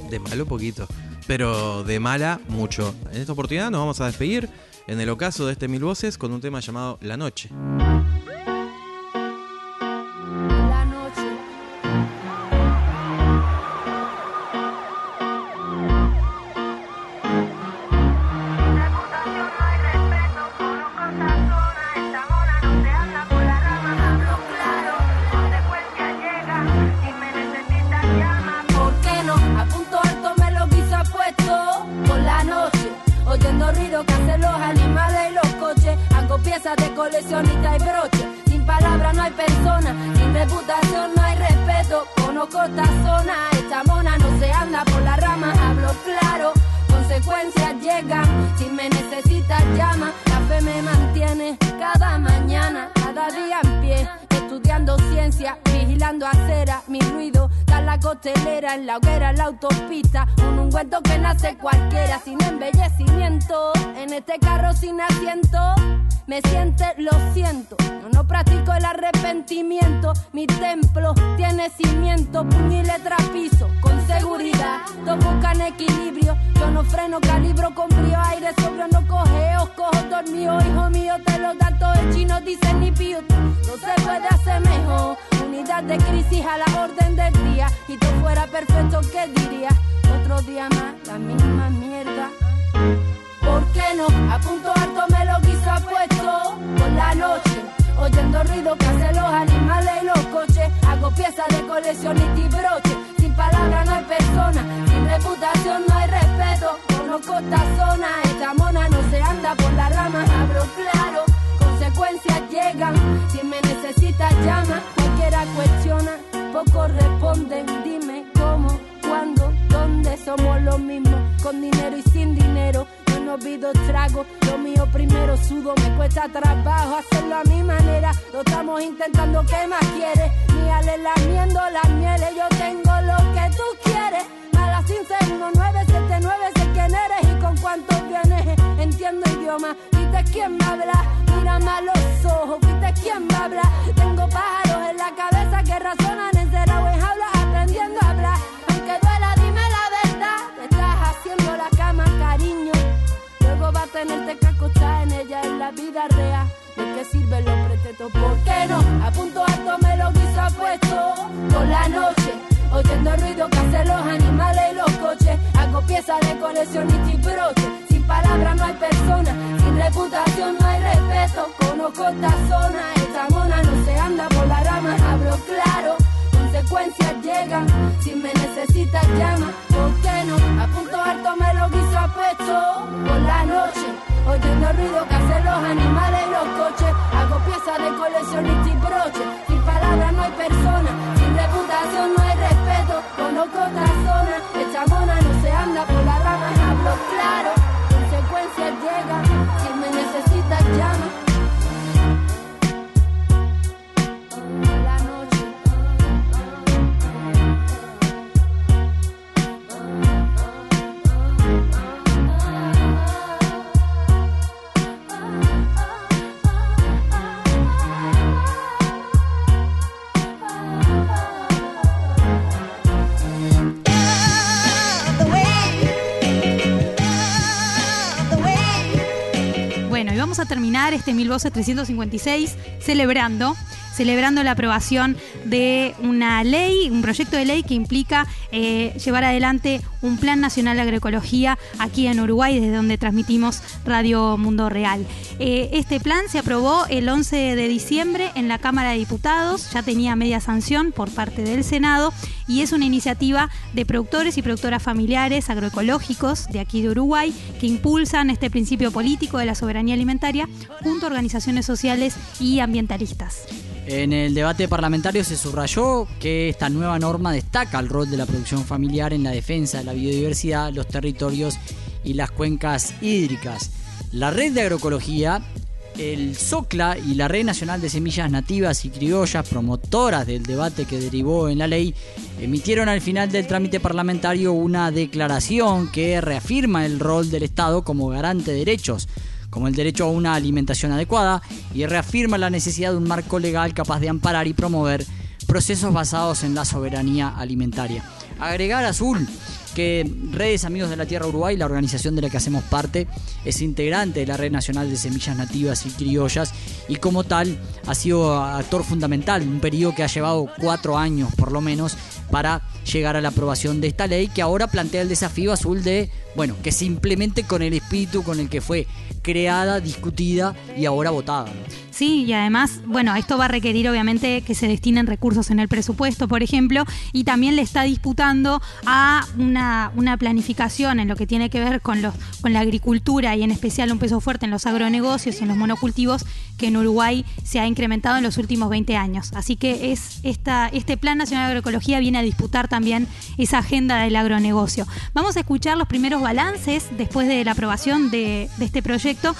[0.09, 0.87] De malo poquito,
[1.27, 2.93] pero de mala mucho.
[3.11, 4.49] En esta oportunidad nos vamos a despedir
[4.87, 7.49] en el ocaso de este Mil Voces con un tema llamado La Noche.
[37.05, 38.27] Coleccionista y broche.
[38.47, 42.05] Sin palabras no hay persona, sin reputación no hay respeto.
[42.25, 46.53] Conozco esta zona, esta mona no se anda por las ramas, hablo claro.
[46.89, 50.11] Consecuencias llegan, si me necesitas llama.
[50.25, 54.09] La fe me mantiene cada mañana, cada día en pie.
[54.29, 60.27] Estudiando ciencia, vigilando acera, mi ruido da la costelera, en la hoguera, en la autopista.
[60.47, 63.73] Un ungüento que nace cualquiera, sin embellecimiento.
[63.95, 65.59] En este carro sin asiento,
[66.27, 67.75] me siente, lo siento.
[67.79, 74.81] Yo no practico el arrepentimiento, mi templo tiene cimiento, puño y letra piso, con seguridad.
[75.05, 80.59] Todos buscan equilibrio, yo no freno, calibro con frío, aire sobrio, no cogeo, cojo dormido,
[80.61, 83.19] hijo mío, te lo datos el chino dicen ni pío.
[83.29, 87.67] No se puede hacer mejor, unidad de crisis a la orden del día.
[87.87, 89.69] Y tú fuera perfecto, ¿qué diría?
[90.21, 92.29] Otro día más, la misma mierda.
[93.45, 94.07] ¿Por qué no?
[94.33, 97.61] A punto alto me lo quiso puesto por la noche.
[97.97, 100.69] Oyendo ruido que hacen los animales y los coches.
[100.87, 102.97] Hago piezas de coleccionista y broche.
[103.19, 106.77] Sin palabras no hay persona, sin reputación no hay respeto.
[106.97, 111.23] Conozco esta zona, esta mona no se anda por las ramas, hablo claro.
[111.59, 112.95] Consecuencias llegan,
[113.31, 114.81] si me necesitas llama.
[114.95, 116.11] Cualquiera cuestiona,
[116.51, 117.65] pocos responden.
[117.83, 119.53] Dime cómo, cuándo,
[119.85, 121.19] dónde somos los mismos.
[121.43, 124.25] Con dinero y sin dinero, yo no pido trago.
[124.47, 128.11] Lo mío primero sudo, me cuesta trabajo hacerlo a mi manera.
[128.33, 130.31] Lo estamos intentando, ¿qué más quieres?
[130.53, 134.23] Ni lamiendo las mieles, yo tengo lo que tú quieres.
[134.57, 138.43] A las 1979 sé quién eres y con cuánto vienes.
[138.79, 140.97] Entiendo idioma, viste quién me habla.
[141.35, 143.63] Mírame a los ojos, viste quién me habla.
[143.95, 148.37] Tengo pájaros en la cabeza que razonan encerrado en jaula aprendiendo a hablar.
[148.69, 149.34] Aunque duela,
[153.95, 156.47] tenerte que acostar en ella en la vida real.
[156.75, 158.11] ¿De qué sirven los pretextos?
[158.11, 158.79] ¿Por qué no?
[159.05, 160.97] A punto alto me lo quiso puesto
[161.53, 162.31] por la noche.
[162.73, 165.39] Oyendo ruido que hacen los animales y los coches.
[165.57, 167.67] Hago piezas de coleccionista y broche.
[167.87, 169.33] Sin palabras no hay persona,
[169.63, 171.47] sin reputación no hay respeto.
[171.57, 176.04] Conozco esta zona, esta mona no se anda por las ramas, hablo claro.
[176.55, 177.67] Consecuencias llegan,
[177.99, 179.51] si me necesitas llama.
[179.67, 180.35] ¿Por qué no?
[180.63, 183.87] A punto alto me lo quiso puesto por la noche.
[184.25, 185.44] Oyendo ruido que hacen
[230.47, 233.55] terminar este Mil Voces 356 celebrando
[233.95, 235.15] celebrando la aprobación
[235.45, 240.75] de una ley, un proyecto de ley que implica eh, llevar adelante un Plan Nacional
[240.75, 245.05] de Agroecología aquí en Uruguay, desde donde transmitimos Radio Mundo Real.
[245.39, 249.81] Eh, este plan se aprobó el 11 de diciembre en la Cámara de Diputados, ya
[249.81, 252.13] tenía media sanción por parte del Senado
[252.47, 257.67] y es una iniciativa de productores y productoras familiares agroecológicos de aquí de Uruguay que
[257.67, 260.47] impulsan este principio político de la soberanía alimentaria
[260.83, 263.47] junto a organizaciones sociales y ambientalistas.
[263.87, 268.25] En el debate parlamentario se subrayó que esta nueva norma destaca el rol de la
[268.25, 271.59] producción familiar en la defensa de la biodiversidad, los territorios
[272.03, 273.69] y las cuencas hídricas.
[274.11, 275.43] La red de agroecología,
[275.99, 280.97] el SOCLA y la Red Nacional de Semillas Nativas y Criollas, promotoras del debate que
[280.97, 281.93] derivó en la ley,
[282.41, 288.07] emitieron al final del trámite parlamentario una declaración que reafirma el rol del Estado como
[288.07, 289.07] garante de derechos
[289.55, 291.41] como el derecho a una alimentación adecuada,
[291.73, 295.05] y reafirma la necesidad de un marco legal capaz de amparar y promover
[295.47, 298.03] procesos basados en la soberanía alimentaria.
[298.37, 299.25] Agregar azul
[299.73, 303.07] que Redes Amigos de la Tierra Uruguay, la organización de la que hacemos parte,
[303.45, 306.53] es integrante de la Red Nacional de Semillas Nativas y Criollas
[306.89, 311.53] y como tal ha sido actor fundamental, un periodo que ha llevado cuatro años por
[311.53, 311.97] lo menos
[312.29, 316.09] para llegar a la aprobación de esta ley que ahora plantea el desafío azul de,
[316.35, 318.87] bueno, que se implemente con el espíritu con el que fue
[319.25, 321.47] creada, discutida y ahora votada.
[321.95, 325.69] Sí, y además, bueno, esto va a requerir obviamente que se destinen recursos en el
[325.69, 326.83] presupuesto, por ejemplo,
[327.13, 331.79] y también le está disputando a una, una planificación en lo que tiene que ver
[331.79, 335.43] con, los, con la agricultura y en especial un peso fuerte en los agronegocios y
[335.43, 336.25] en los monocultivos
[336.57, 339.31] que en Uruguay se ha incrementado en los últimos 20 años.
[339.33, 343.99] Así que es esta, este Plan Nacional de Agroecología viene a disputar también esa agenda
[343.99, 344.85] del agronegocio.
[345.13, 349.33] Vamos a escuchar los primeros balances después de la aprobación de, de este proyecto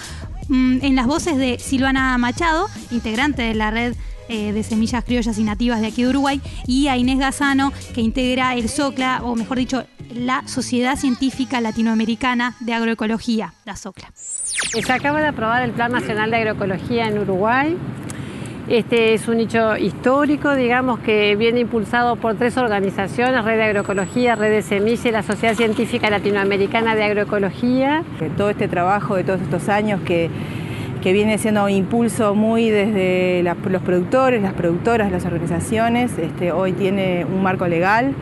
[0.48, 3.96] mm, en las voces de Silvana Machado, integrante de la red
[4.28, 8.02] eh, de semillas criollas y nativas de aquí de Uruguay, y a Inés Gazano, que
[8.02, 14.12] integra el SOCLA, o mejor dicho, la Sociedad Científica Latinoamericana de Agroecología, la SOCLA.
[14.16, 17.78] Se acaba de aprobar el Plan Nacional de Agroecología en Uruguay.
[18.68, 24.36] Este es un hecho histórico, digamos, que viene impulsado por tres organizaciones, Red de Agroecología,
[24.36, 28.04] Red de Semilla y la Sociedad Científica Latinoamericana de Agroecología.
[28.36, 30.32] Todo este trabajo de todos estos años que,
[31.04, 36.74] que viene siendo un impulso muy desde los productores, las productoras, las organizaciones, este, hoy
[36.74, 38.16] tiene un marco legal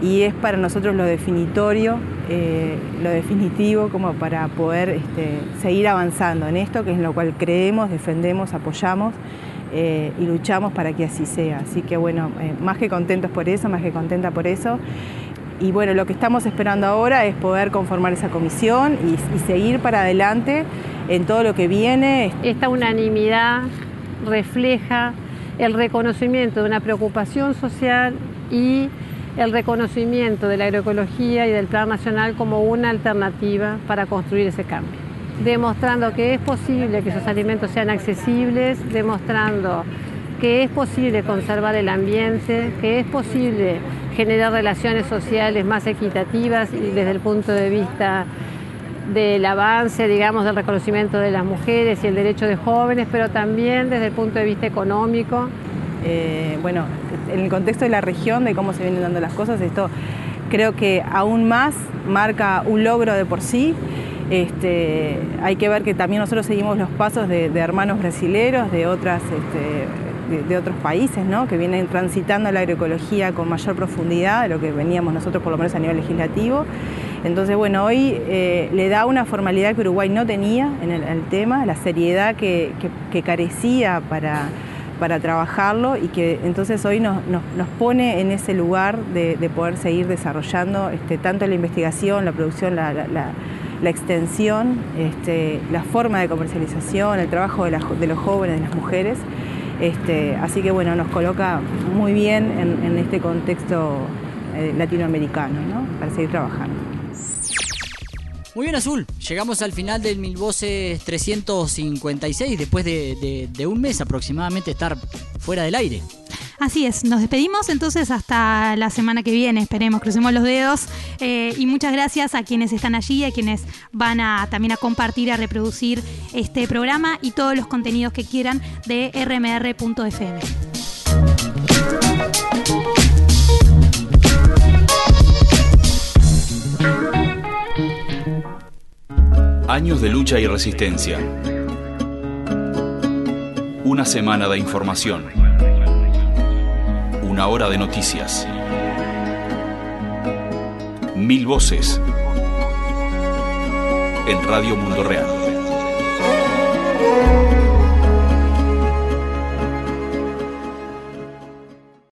[0.00, 1.98] y es para nosotros lo definitorio,
[2.30, 7.12] eh, lo definitivo como para poder este, seguir avanzando en esto, que es en lo
[7.12, 9.12] cual creemos, defendemos, apoyamos
[9.72, 11.58] eh, y luchamos para que así sea.
[11.58, 14.78] Así que bueno, eh, más que contentos por eso, más que contenta por eso.
[15.60, 19.80] Y bueno, lo que estamos esperando ahora es poder conformar esa comisión y, y seguir
[19.80, 20.64] para adelante
[21.08, 22.32] en todo lo que viene.
[22.42, 23.62] Esta unanimidad
[24.26, 25.12] refleja
[25.58, 28.14] el reconocimiento de una preocupación social
[28.50, 28.88] y
[29.36, 34.64] el reconocimiento de la agroecología y del Plan Nacional como una alternativa para construir ese
[34.64, 35.09] cambio.
[35.44, 39.84] Demostrando que es posible que esos alimentos sean accesibles, demostrando
[40.40, 43.78] que es posible conservar el ambiente, que es posible
[44.16, 48.26] generar relaciones sociales más equitativas y desde el punto de vista
[49.14, 53.90] del avance, digamos, del reconocimiento de las mujeres y el derecho de jóvenes, pero también
[53.90, 55.48] desde el punto de vista económico.
[56.04, 56.84] Eh, bueno,
[57.32, 59.90] en el contexto de la región, de cómo se vienen dando las cosas, esto
[60.50, 61.74] creo que aún más
[62.06, 63.74] marca un logro de por sí.
[64.30, 69.20] Este, hay que ver que también nosotros seguimos los pasos de, hermanos brasileros, de, otras,
[69.24, 71.48] este, de, otros países, ¿no?
[71.48, 75.58] que vienen transitando la agroecología con mayor profundidad de lo que veníamos nosotros, por lo
[75.58, 76.64] menos a nivel legislativo.
[77.24, 81.66] Entonces, bueno, hoy eh, le da una formalidad que Uruguay no tenía en el, tema,
[81.66, 82.70] la seriedad que,
[83.26, 84.44] carecía para,
[85.00, 87.42] para trabajarlo y que entonces hoy nos, nos-
[87.80, 92.76] pone en ese lugar de, de poder seguir desarrollando este, tanto la investigación, la producción,
[92.76, 93.32] la- la-
[93.82, 97.70] la extensión, este, la forma de comercialización, el trabajo de,
[98.06, 99.18] los jóvenes, de las mujeres.
[99.80, 101.60] Este, así que bueno, nos coloca
[101.94, 102.50] muy bien
[102.84, 103.98] en, este contexto
[104.54, 105.86] eh, latinoamericano, ¿no?
[105.98, 106.74] Para seguir trabajando.
[108.54, 109.06] Muy bien, Azul.
[109.28, 114.96] Llegamos al final del Mil Voces 356, después de, de- de un mes aproximadamente estar
[115.38, 116.02] fuera del aire.
[116.60, 120.88] Así es, nos despedimos entonces hasta la semana que viene, esperemos, crucemos los dedos
[121.18, 125.32] eh, y muchas gracias a quienes están allí, a quienes van a también a compartir,
[125.32, 126.02] a reproducir
[126.34, 130.38] este programa y todos los contenidos que quieran de rmr.fm.
[139.66, 141.18] Años de lucha y resistencia.
[143.84, 145.39] Una semana de información
[147.48, 148.46] hora de noticias.
[151.16, 152.00] Mil voces
[154.26, 155.40] en Radio Mundo Real.